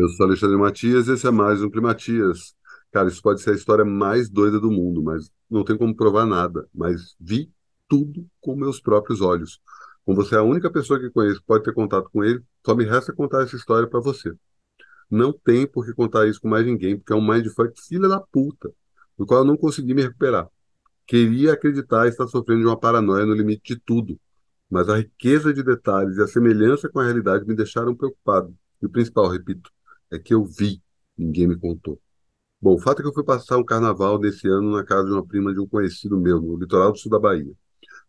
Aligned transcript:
Eu 0.00 0.08
sou 0.08 0.24
Alexandre 0.24 0.56
Matias, 0.56 1.08
esse 1.08 1.26
é 1.26 1.30
mais 1.30 1.62
um 1.62 1.68
Climatias. 1.68 2.54
Cara, 2.90 3.08
isso 3.08 3.20
pode 3.20 3.42
ser 3.42 3.50
a 3.50 3.54
história 3.54 3.84
mais 3.84 4.30
doida 4.30 4.58
do 4.58 4.70
mundo, 4.70 5.02
mas 5.02 5.30
não 5.50 5.62
tem 5.62 5.76
como 5.76 5.94
provar 5.94 6.24
nada. 6.24 6.66
Mas 6.74 7.14
vi 7.20 7.52
tudo 7.86 8.26
com 8.40 8.56
meus 8.56 8.80
próprios 8.80 9.20
olhos. 9.20 9.60
Como 10.02 10.16
você 10.16 10.36
é 10.36 10.38
a 10.38 10.42
única 10.42 10.70
pessoa 10.70 10.98
que 10.98 11.10
conheço 11.10 11.40
que 11.40 11.46
pode 11.46 11.64
ter 11.64 11.74
contato 11.74 12.08
com 12.10 12.24
ele, 12.24 12.42
só 12.64 12.74
me 12.74 12.82
resta 12.82 13.12
contar 13.12 13.42
essa 13.42 13.54
história 13.54 13.86
para 13.86 14.00
você. 14.00 14.32
Não 15.10 15.34
tem 15.34 15.66
por 15.66 15.84
que 15.84 15.92
contar 15.92 16.26
isso 16.26 16.40
com 16.40 16.48
mais 16.48 16.64
ninguém, 16.64 16.96
porque 16.96 17.12
é 17.12 17.16
um 17.16 17.26
mindfuck 17.26 17.78
filha 17.86 18.08
da 18.08 18.20
puta, 18.20 18.72
do 19.18 19.26
qual 19.26 19.40
eu 19.40 19.46
não 19.46 19.54
consegui 19.54 19.92
me 19.92 20.00
recuperar. 20.00 20.48
Queria 21.06 21.52
acreditar 21.52 22.08
estar 22.08 22.26
sofrendo 22.26 22.62
de 22.62 22.66
uma 22.66 22.80
paranoia 22.80 23.26
no 23.26 23.34
limite 23.34 23.74
de 23.74 23.80
tudo, 23.84 24.18
mas 24.70 24.88
a 24.88 24.96
riqueza 24.96 25.52
de 25.52 25.62
detalhes 25.62 26.16
e 26.16 26.22
a 26.22 26.26
semelhança 26.26 26.88
com 26.88 27.00
a 27.00 27.04
realidade 27.04 27.44
me 27.44 27.54
deixaram 27.54 27.94
preocupado. 27.94 28.56
E 28.80 28.86
o 28.86 28.88
principal, 28.88 29.28
repito, 29.28 29.70
é 30.10 30.18
que 30.18 30.34
eu 30.34 30.44
vi, 30.44 30.82
ninguém 31.16 31.46
me 31.46 31.58
contou. 31.58 32.00
Bom, 32.60 32.74
o 32.74 32.78
fato 32.78 33.00
é 33.00 33.02
que 33.02 33.08
eu 33.08 33.14
fui 33.14 33.24
passar 33.24 33.56
um 33.58 33.64
carnaval 33.64 34.18
desse 34.18 34.46
ano 34.48 34.72
na 34.72 34.84
casa 34.84 35.06
de 35.06 35.12
uma 35.12 35.26
prima 35.26 35.52
de 35.52 35.60
um 35.60 35.66
conhecido 35.66 36.18
meu, 36.20 36.40
no 36.40 36.58
litoral 36.58 36.92
do 36.92 36.98
sul 36.98 37.10
da 37.10 37.18
Bahia. 37.18 37.54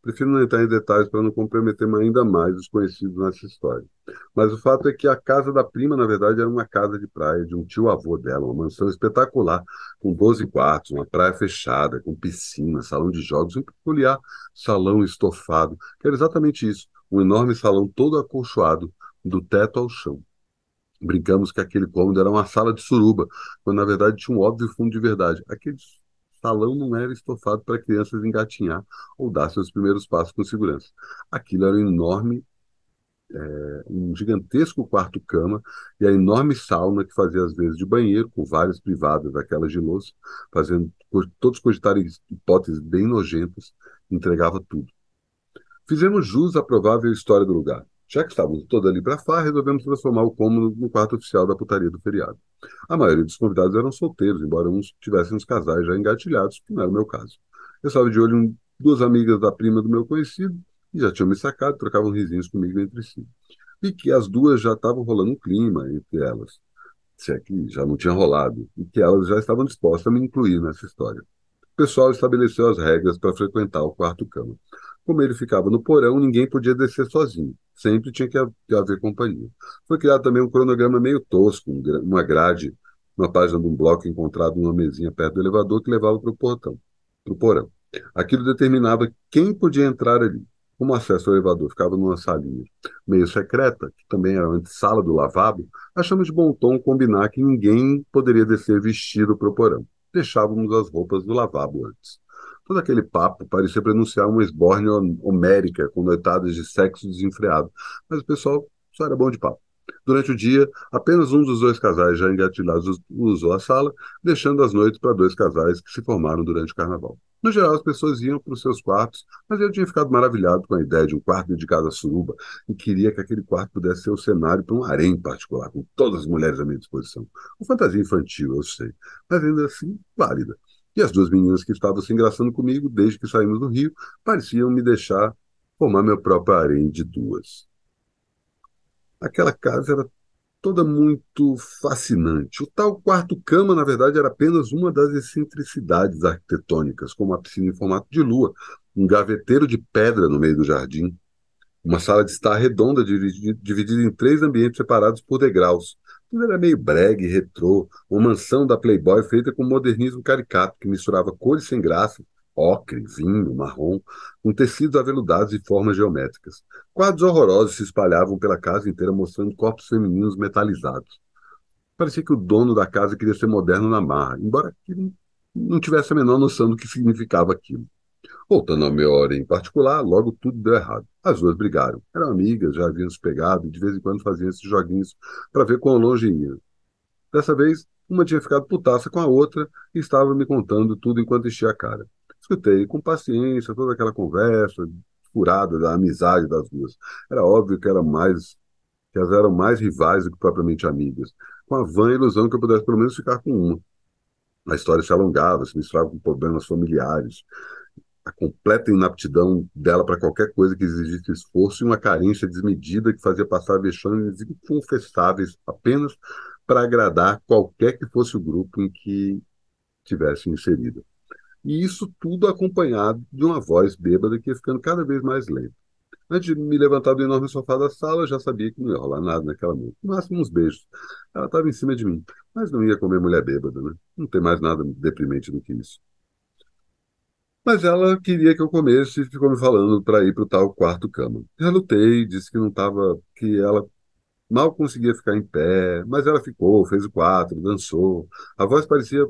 Prefiro 0.01 0.31
não 0.31 0.41
entrar 0.41 0.63
em 0.63 0.67
detalhes 0.67 1.07
para 1.09 1.21
não 1.21 1.31
comprometer 1.31 1.87
ainda 1.95 2.25
mais 2.25 2.55
os 2.55 2.67
conhecidos 2.67 3.15
nessa 3.17 3.45
história. 3.45 3.85
Mas 4.35 4.51
o 4.51 4.57
fato 4.57 4.89
é 4.89 4.93
que 4.93 5.07
a 5.07 5.15
casa 5.15 5.53
da 5.53 5.63
prima, 5.63 5.95
na 5.95 6.07
verdade, 6.07 6.39
era 6.41 6.49
uma 6.49 6.65
casa 6.65 6.97
de 6.97 7.07
praia 7.07 7.45
de 7.45 7.55
um 7.55 7.63
tio-avô 7.63 8.17
dela, 8.17 8.45
uma 8.45 8.63
mansão 8.63 8.89
espetacular, 8.89 9.63
com 9.99 10.11
12 10.11 10.47
quartos, 10.47 10.91
uma 10.91 11.05
praia 11.05 11.33
fechada, 11.33 12.01
com 12.01 12.15
piscina, 12.15 12.81
salão 12.81 13.11
de 13.11 13.21
jogos, 13.21 13.55
um 13.55 13.61
peculiar 13.61 14.19
salão 14.55 15.03
estofado, 15.03 15.77
que 15.99 16.07
era 16.07 16.15
exatamente 16.15 16.67
isso, 16.67 16.87
um 17.11 17.21
enorme 17.21 17.55
salão 17.55 17.87
todo 17.87 18.17
acolchoado, 18.17 18.91
do 19.23 19.39
teto 19.41 19.79
ao 19.79 19.87
chão. 19.87 20.21
Brincamos 21.01 21.51
que 21.51 21.59
aquele 21.59 21.87
cômodo 21.87 22.19
era 22.19 22.29
uma 22.29 22.45
sala 22.45 22.73
de 22.73 22.81
suruba, 22.81 23.27
quando 23.63 23.77
na 23.77 23.85
verdade 23.85 24.17
tinha 24.17 24.37
um 24.37 24.41
óbvio 24.41 24.67
fundo 24.69 24.91
de 24.91 24.99
verdade. 24.99 25.43
Aquele 25.49 25.77
salão 26.41 26.75
não 26.75 26.95
era 26.95 27.13
estofado 27.13 27.61
para 27.63 27.81
crianças 27.81 28.23
engatinhar 28.23 28.83
ou 29.17 29.29
dar 29.29 29.49
seus 29.49 29.71
primeiros 29.71 30.07
passos 30.07 30.31
com 30.31 30.43
segurança. 30.43 30.89
Aquilo 31.31 31.65
era 31.65 31.75
um 31.75 31.87
enorme, 31.87 32.43
é, 33.31 33.83
um 33.87 34.15
gigantesco 34.15 34.87
quarto-cama 34.87 35.61
e 35.99 36.05
a 36.05 36.11
enorme 36.11 36.55
sauna 36.55 37.05
que 37.05 37.13
fazia 37.13 37.43
às 37.43 37.55
vezes 37.55 37.77
de 37.77 37.85
banheiro, 37.85 38.29
com 38.29 38.43
várias 38.43 38.79
privadas 38.79 39.31
daquelas 39.31 39.71
de 39.71 39.79
louça, 39.79 40.11
fazendo 40.51 40.91
todos 41.39 41.59
cogitarem 41.59 42.05
hipóteses 42.29 42.79
bem 42.79 43.07
nojentas, 43.07 43.73
entregava 44.09 44.61
tudo. 44.67 44.87
Fizemos 45.87 46.25
jus 46.25 46.55
à 46.55 46.63
provável 46.63 47.11
história 47.11 47.45
do 47.45 47.53
lugar. 47.53 47.85
Já 48.11 48.25
que 48.25 48.31
estávamos 48.31 48.65
todos 48.65 48.91
ali 48.91 49.01
para 49.01 49.17
far, 49.17 49.41
resolvemos 49.41 49.85
transformar 49.85 50.23
o 50.23 50.31
cômodo 50.31 50.75
no 50.77 50.89
quarto 50.89 51.15
oficial 51.15 51.47
da 51.47 51.55
putaria 51.55 51.89
do 51.89 51.97
feriado. 51.99 52.37
A 52.89 52.97
maioria 52.97 53.23
dos 53.23 53.37
convidados 53.37 53.73
eram 53.73 53.89
solteiros, 53.89 54.41
embora 54.41 54.69
uns 54.69 54.93
tivessem 54.99 55.37
os 55.37 55.45
casais 55.45 55.85
já 55.85 55.95
engatilhados, 55.95 56.61
que 56.67 56.73
não 56.73 56.81
era 56.81 56.91
o 56.91 56.93
meu 56.93 57.05
caso. 57.05 57.37
Eu 57.81 57.87
estava 57.87 58.09
de 58.09 58.19
olho 58.19 58.37
em 58.37 58.57
duas 58.77 59.01
amigas 59.01 59.39
da 59.39 59.49
prima 59.49 59.81
do 59.81 59.87
meu 59.87 60.05
conhecido, 60.05 60.59
e 60.93 60.99
já 60.99 61.09
tinham 61.09 61.29
me 61.29 61.37
sacado, 61.37 61.77
trocavam 61.77 62.11
risinhos 62.11 62.49
comigo 62.49 62.81
entre 62.81 63.01
si. 63.01 63.25
E 63.81 63.93
que 63.93 64.11
as 64.11 64.27
duas 64.27 64.59
já 64.59 64.73
estavam 64.73 65.03
rolando 65.03 65.31
um 65.31 65.39
clima 65.39 65.89
entre 65.89 66.21
elas, 66.21 66.59
se 67.15 67.31
é 67.31 67.39
que 67.39 67.69
já 67.69 67.85
não 67.85 67.95
tinha 67.95 68.11
rolado, 68.11 68.67
e 68.77 68.83
que 68.83 69.01
elas 69.01 69.29
já 69.29 69.39
estavam 69.39 69.63
dispostas 69.63 70.07
a 70.07 70.11
me 70.11 70.19
incluir 70.19 70.59
nessa 70.59 70.85
história. 70.85 71.21
O 71.21 71.75
pessoal 71.77 72.11
estabeleceu 72.11 72.67
as 72.71 72.77
regras 72.77 73.17
para 73.17 73.33
frequentar 73.33 73.81
o 73.83 73.95
quarto-cama. 73.95 74.53
Como 75.05 75.21
ele 75.21 75.33
ficava 75.33 75.69
no 75.69 75.81
porão, 75.81 76.19
ninguém 76.19 76.47
podia 76.49 76.75
descer 76.75 77.05
sozinho. 77.09 77.55
Sempre 77.75 78.11
tinha 78.11 78.29
que 78.29 78.37
haver 78.37 78.99
companhia. 78.99 79.49
Foi 79.87 79.97
criado 79.97 80.21
também 80.21 80.41
um 80.41 80.49
cronograma 80.49 80.99
meio 80.99 81.19
tosco, 81.19 81.71
uma 82.03 82.21
grade, 82.23 82.73
uma 83.17 83.31
página 83.31 83.59
de 83.59 83.65
um 83.65 83.75
bloco 83.75 84.07
encontrado 84.07 84.55
numa 84.55 84.73
mesinha 84.73 85.11
perto 85.11 85.35
do 85.35 85.41
elevador 85.41 85.81
que 85.81 85.89
levava 85.89 86.19
para 86.19 86.29
o 86.29 86.35
portão, 86.35 86.77
para 87.23 87.33
o 87.33 87.35
porão. 87.35 87.71
Aquilo 88.15 88.43
determinava 88.43 89.11
quem 89.29 89.53
podia 89.53 89.85
entrar 89.85 90.21
ali. 90.21 90.45
Como 90.77 90.95
acesso 90.95 91.29
ao 91.29 91.35
elevador 91.35 91.69
ficava 91.69 91.95
numa 91.95 92.17
salinha 92.17 92.63
meio 93.05 93.27
secreta, 93.27 93.91
que 93.95 94.03
também 94.09 94.35
era 94.35 94.47
a 94.47 94.61
sala 94.65 95.03
do 95.03 95.13
lavabo, 95.13 95.67
achamos 95.93 96.27
de 96.27 96.33
bom 96.33 96.53
tom 96.53 96.79
combinar 96.79 97.29
que 97.29 97.43
ninguém 97.43 98.03
poderia 98.11 98.45
descer 98.45 98.81
vestido 98.81 99.37
para 99.37 99.49
o 99.49 99.53
porão. 99.53 99.85
Deixávamos 100.13 100.73
as 100.73 100.89
roupas 100.89 101.23
do 101.23 101.33
lavabo 101.33 101.85
antes. 101.85 102.19
Todo 102.65 102.79
aquele 102.79 103.03
papo 103.03 103.45
parecia 103.47 103.81
pronunciar 103.81 104.27
uma 104.27 104.43
esbórnia 104.43 104.91
homérica 105.21 105.89
com 105.89 106.03
noitadas 106.03 106.55
de 106.55 106.65
sexo 106.65 107.07
desenfreado, 107.07 107.71
mas 108.09 108.21
o 108.21 108.25
pessoal 108.25 108.65
só 108.91 109.05
era 109.05 109.15
bom 109.15 109.29
de 109.29 109.37
papo. 109.37 109.59
Durante 110.05 110.31
o 110.31 110.35
dia, 110.35 110.67
apenas 110.91 111.31
um 111.31 111.43
dos 111.43 111.59
dois 111.59 111.77
casais 111.77 112.17
já 112.17 112.31
engatilhados 112.31 112.99
usou 113.09 113.53
a 113.53 113.59
sala, 113.59 113.93
deixando 114.23 114.63
as 114.63 114.73
noites 114.73 114.99
para 114.99 115.13
dois 115.13 115.35
casais 115.35 115.81
que 115.81 115.91
se 115.91 116.03
formaram 116.03 116.43
durante 116.43 116.71
o 116.71 116.75
carnaval. 116.75 117.17
No 117.43 117.51
geral, 117.51 117.73
as 117.73 117.81
pessoas 117.81 118.21
iam 118.21 118.39
para 118.39 118.53
os 118.53 118.61
seus 118.61 118.81
quartos, 118.81 119.25
mas 119.49 119.59
eu 119.59 119.71
tinha 119.71 119.85
ficado 119.87 120.11
maravilhado 120.11 120.61
com 120.67 120.75
a 120.75 120.81
ideia 120.81 121.07
de 121.07 121.15
um 121.15 121.19
quarto 121.19 121.47
dedicado 121.47 121.87
à 121.87 121.91
suruba 121.91 122.35
e 122.69 122.75
queria 122.75 123.11
que 123.11 123.19
aquele 123.19 123.41
quarto 123.41 123.71
pudesse 123.73 124.03
ser 124.03 124.11
o 124.11 124.17
cenário 124.17 124.63
para 124.63 124.75
um 124.75 124.83
harém 124.83 125.19
particular, 125.19 125.71
com 125.71 125.83
todas 125.95 126.21
as 126.21 126.27
mulheres 126.27 126.59
à 126.59 126.65
minha 126.65 126.77
disposição. 126.77 127.27
Uma 127.59 127.65
fantasia 127.65 127.99
infantil, 127.99 128.55
eu 128.55 128.63
sei, 128.63 128.91
mas 129.27 129.43
ainda 129.43 129.65
assim 129.65 129.99
válida. 130.15 130.55
E 130.95 131.01
as 131.01 131.11
duas 131.11 131.29
meninas 131.29 131.63
que 131.63 131.71
estavam 131.71 132.01
se 132.01 132.11
engraçando 132.11 132.51
comigo 132.51 132.89
desde 132.89 133.19
que 133.19 133.27
saímos 133.27 133.59
do 133.59 133.67
Rio 133.67 133.93
pareciam 134.23 134.69
me 134.69 134.81
deixar 134.81 135.35
formar 135.77 136.03
meu 136.03 136.21
próprio 136.21 136.55
harém 136.55 136.89
de 136.89 137.03
duas. 137.03 137.67
Aquela 139.19 139.53
casa 139.53 139.93
era 139.93 140.05
toda 140.61 140.83
muito 140.83 141.55
fascinante. 141.81 142.61
O 142.61 142.67
tal 142.67 143.01
quarto-cama, 143.01 143.73
na 143.73 143.83
verdade, 143.83 144.19
era 144.19 144.27
apenas 144.27 144.71
uma 144.71 144.91
das 144.91 145.11
excentricidades 145.11 146.23
arquitetônicas, 146.23 147.13
como 147.13 147.33
a 147.33 147.41
piscina 147.41 147.71
em 147.71 147.75
formato 147.75 148.07
de 148.11 148.21
lua, 148.21 148.53
um 148.95 149.07
gaveteiro 149.07 149.65
de 149.65 149.77
pedra 149.77 150.27
no 150.27 150.39
meio 150.39 150.55
do 150.55 150.63
jardim, 150.63 151.17
uma 151.83 151.99
sala 151.99 152.23
de 152.23 152.31
estar 152.31 152.55
redonda 152.57 153.03
dividida 153.03 154.03
em 154.03 154.11
três 154.11 154.43
ambientes 154.43 154.77
separados 154.77 155.21
por 155.21 155.39
degraus, 155.39 155.97
tudo 156.31 156.45
era 156.45 156.57
meio 156.57 156.77
brega 156.77 157.21
e 157.23 157.27
retrô, 157.27 157.89
uma 158.09 158.29
mansão 158.29 158.65
da 158.65 158.77
Playboy 158.77 159.21
feita 159.23 159.51
com 159.51 159.65
modernismo 159.65 160.23
caricato, 160.23 160.77
que 160.79 160.87
misturava 160.87 161.31
cores 161.33 161.67
sem 161.67 161.81
graça, 161.81 162.23
ocre, 162.55 163.01
vinho, 163.01 163.53
marrom, 163.53 163.99
com 164.41 164.53
tecidos 164.53 164.95
aveludados 164.95 165.53
e 165.53 165.61
formas 165.65 165.97
geométricas. 165.97 166.63
Quadros 166.93 167.21
horrorosos 167.23 167.75
se 167.75 167.83
espalhavam 167.83 168.39
pela 168.39 168.57
casa 168.57 168.89
inteira, 168.89 169.11
mostrando 169.11 169.55
corpos 169.55 169.87
femininos 169.87 170.37
metalizados. 170.37 171.19
Parecia 171.97 172.23
que 172.23 172.33
o 172.33 172.37
dono 172.37 172.73
da 172.73 172.87
casa 172.87 173.17
queria 173.17 173.33
ser 173.33 173.47
moderno 173.47 173.89
na 173.89 174.01
marra, 174.01 174.37
embora 174.39 174.73
não 175.53 175.79
tivesse 175.79 176.13
a 176.13 176.15
menor 176.15 176.39
noção 176.39 176.69
do 176.69 176.77
que 176.77 176.87
significava 176.87 177.51
aquilo. 177.51 177.85
Voltando 178.51 178.83
ao 178.83 178.91
meu 178.91 179.09
hora 179.13 179.33
em 179.33 179.45
particular, 179.45 180.01
logo 180.01 180.33
tudo 180.33 180.61
deu 180.61 180.73
errado. 180.73 181.07
As 181.23 181.39
duas 181.39 181.55
brigaram. 181.55 182.03
Eram 182.13 182.31
amigas, 182.31 182.75
já 182.75 182.85
haviam 182.85 183.09
se 183.09 183.17
pegado 183.17 183.65
e 183.65 183.71
de 183.71 183.79
vez 183.79 183.95
em 183.95 184.01
quando 184.01 184.21
faziam 184.21 184.49
esses 184.49 184.69
joguinhos 184.69 185.15
para 185.53 185.63
ver 185.63 185.79
quão 185.79 185.97
longe 185.97 186.29
iam. 186.29 186.59
Dessa 187.33 187.55
vez, 187.55 187.87
uma 188.09 188.25
tinha 188.25 188.41
ficado 188.41 188.65
putaça 188.65 189.09
com 189.09 189.21
a 189.21 189.25
outra 189.25 189.69
e 189.95 189.99
estava 189.99 190.35
me 190.35 190.45
contando 190.45 190.97
tudo 190.97 191.21
enquanto 191.21 191.47
enchia 191.47 191.69
a 191.69 191.73
cara. 191.73 192.05
Escutei 192.41 192.85
com 192.85 192.99
paciência 192.99 193.73
toda 193.73 193.93
aquela 193.93 194.11
conversa 194.11 194.85
furada 195.31 195.79
da 195.79 195.93
amizade 195.93 196.45
das 196.45 196.69
duas. 196.69 196.97
Era 197.31 197.45
óbvio 197.45 197.79
que, 197.79 197.87
era 197.87 198.03
mais, 198.03 198.57
que 199.13 199.19
elas 199.19 199.31
eram 199.31 199.51
mais 199.51 199.79
rivais 199.79 200.25
do 200.25 200.31
que 200.31 200.37
propriamente 200.37 200.85
amigas, 200.85 201.33
com 201.65 201.75
a 201.75 201.83
vã 201.85 202.11
ilusão 202.11 202.49
que 202.49 202.57
eu 202.57 202.59
pudesse 202.59 202.83
pelo 202.83 202.97
menos 202.97 203.15
ficar 203.15 203.39
com 203.39 203.51
uma. 203.53 203.79
A 204.67 204.75
história 204.75 205.01
se 205.01 205.13
alongava, 205.13 205.63
se 205.63 205.77
misturava 205.77 206.09
com 206.09 206.19
problemas 206.19 206.65
familiares 206.65 207.45
a 208.25 208.31
completa 208.31 208.91
inaptidão 208.91 209.67
dela 209.73 210.05
para 210.05 210.19
qualquer 210.19 210.53
coisa 210.53 210.75
que 210.75 210.83
exigisse 210.83 211.31
esforço 211.31 211.83
e 211.83 211.87
uma 211.87 211.97
carência 211.97 212.47
desmedida 212.47 213.13
que 213.13 213.21
fazia 213.21 213.45
passar 213.45 213.79
vexames 213.79 214.41
inconfessáveis 214.41 215.57
apenas 215.65 216.15
para 216.65 216.81
agradar 216.81 217.41
qualquer 217.45 217.97
que 217.97 218.07
fosse 218.07 218.37
o 218.37 218.39
grupo 218.39 218.81
em 218.81 218.89
que 218.89 219.41
tivesse 220.03 220.49
inserida. 220.49 221.03
E 221.63 221.83
isso 221.83 222.11
tudo 222.19 222.47
acompanhado 222.47 223.23
de 223.31 223.43
uma 223.43 223.59
voz 223.59 223.95
bêbada 223.95 224.39
que 224.39 224.49
ia 224.49 224.55
ficando 224.55 224.79
cada 224.79 225.03
vez 225.03 225.21
mais 225.21 225.47
lenta. 225.47 225.73
Antes 226.29 226.55
de 226.55 226.55
me 226.55 226.77
levantar 226.77 227.13
do 227.13 227.23
enorme 227.23 227.49
sofá 227.49 227.75
da 227.77 227.89
sala, 227.89 228.23
eu 228.23 228.27
já 228.27 228.39
sabia 228.39 228.71
que 228.71 228.81
não 228.81 228.91
ia 228.91 228.97
rolar 228.97 229.19
nada 229.19 229.43
naquela 229.43 229.75
noite. 229.75 229.97
No 230.01 230.15
máximo 230.15 230.39
uns 230.39 230.49
beijos. 230.49 230.87
Ela 231.35 231.47
estava 231.47 231.67
em 231.67 231.73
cima 231.73 231.93
de 231.93 232.05
mim, 232.05 232.23
mas 232.55 232.71
não 232.71 232.83
ia 232.83 232.97
comer 232.97 233.19
mulher 233.19 233.43
bêbada, 233.43 233.81
né? 233.81 233.93
Não 234.15 234.27
tem 234.27 234.39
mais 234.39 234.61
nada 234.61 234.81
deprimente 234.85 235.51
do 235.51 235.59
que 235.59 235.73
isso. 235.73 235.99
Mas 237.65 237.83
ela 237.83 238.19
queria 238.19 238.55
que 238.55 238.61
eu 238.61 238.69
comesse 238.69 239.21
e 239.21 239.25
ficou 239.25 239.49
me 239.49 239.59
falando 239.59 240.01
para 240.03 240.23
ir 240.23 240.33
para 240.33 240.43
o 240.43 240.47
tal 240.47 240.73
quarto 240.73 241.09
cama. 241.09 241.43
Relutei, 241.59 242.25
disse 242.25 242.49
que 242.51 242.57
não 242.57 242.69
estava, 242.69 243.19
que 243.35 243.59
ela 243.59 243.85
mal 244.49 244.73
conseguia 244.75 245.15
ficar 245.15 245.35
em 245.37 245.43
pé, 245.43 246.03
mas 246.05 246.27
ela 246.27 246.41
ficou, 246.43 246.85
fez 246.85 247.05
o 247.05 247.11
quatro, 247.11 247.59
dançou. 247.61 248.27
A 248.57 248.65
voz 248.65 248.85
parecia 248.85 249.27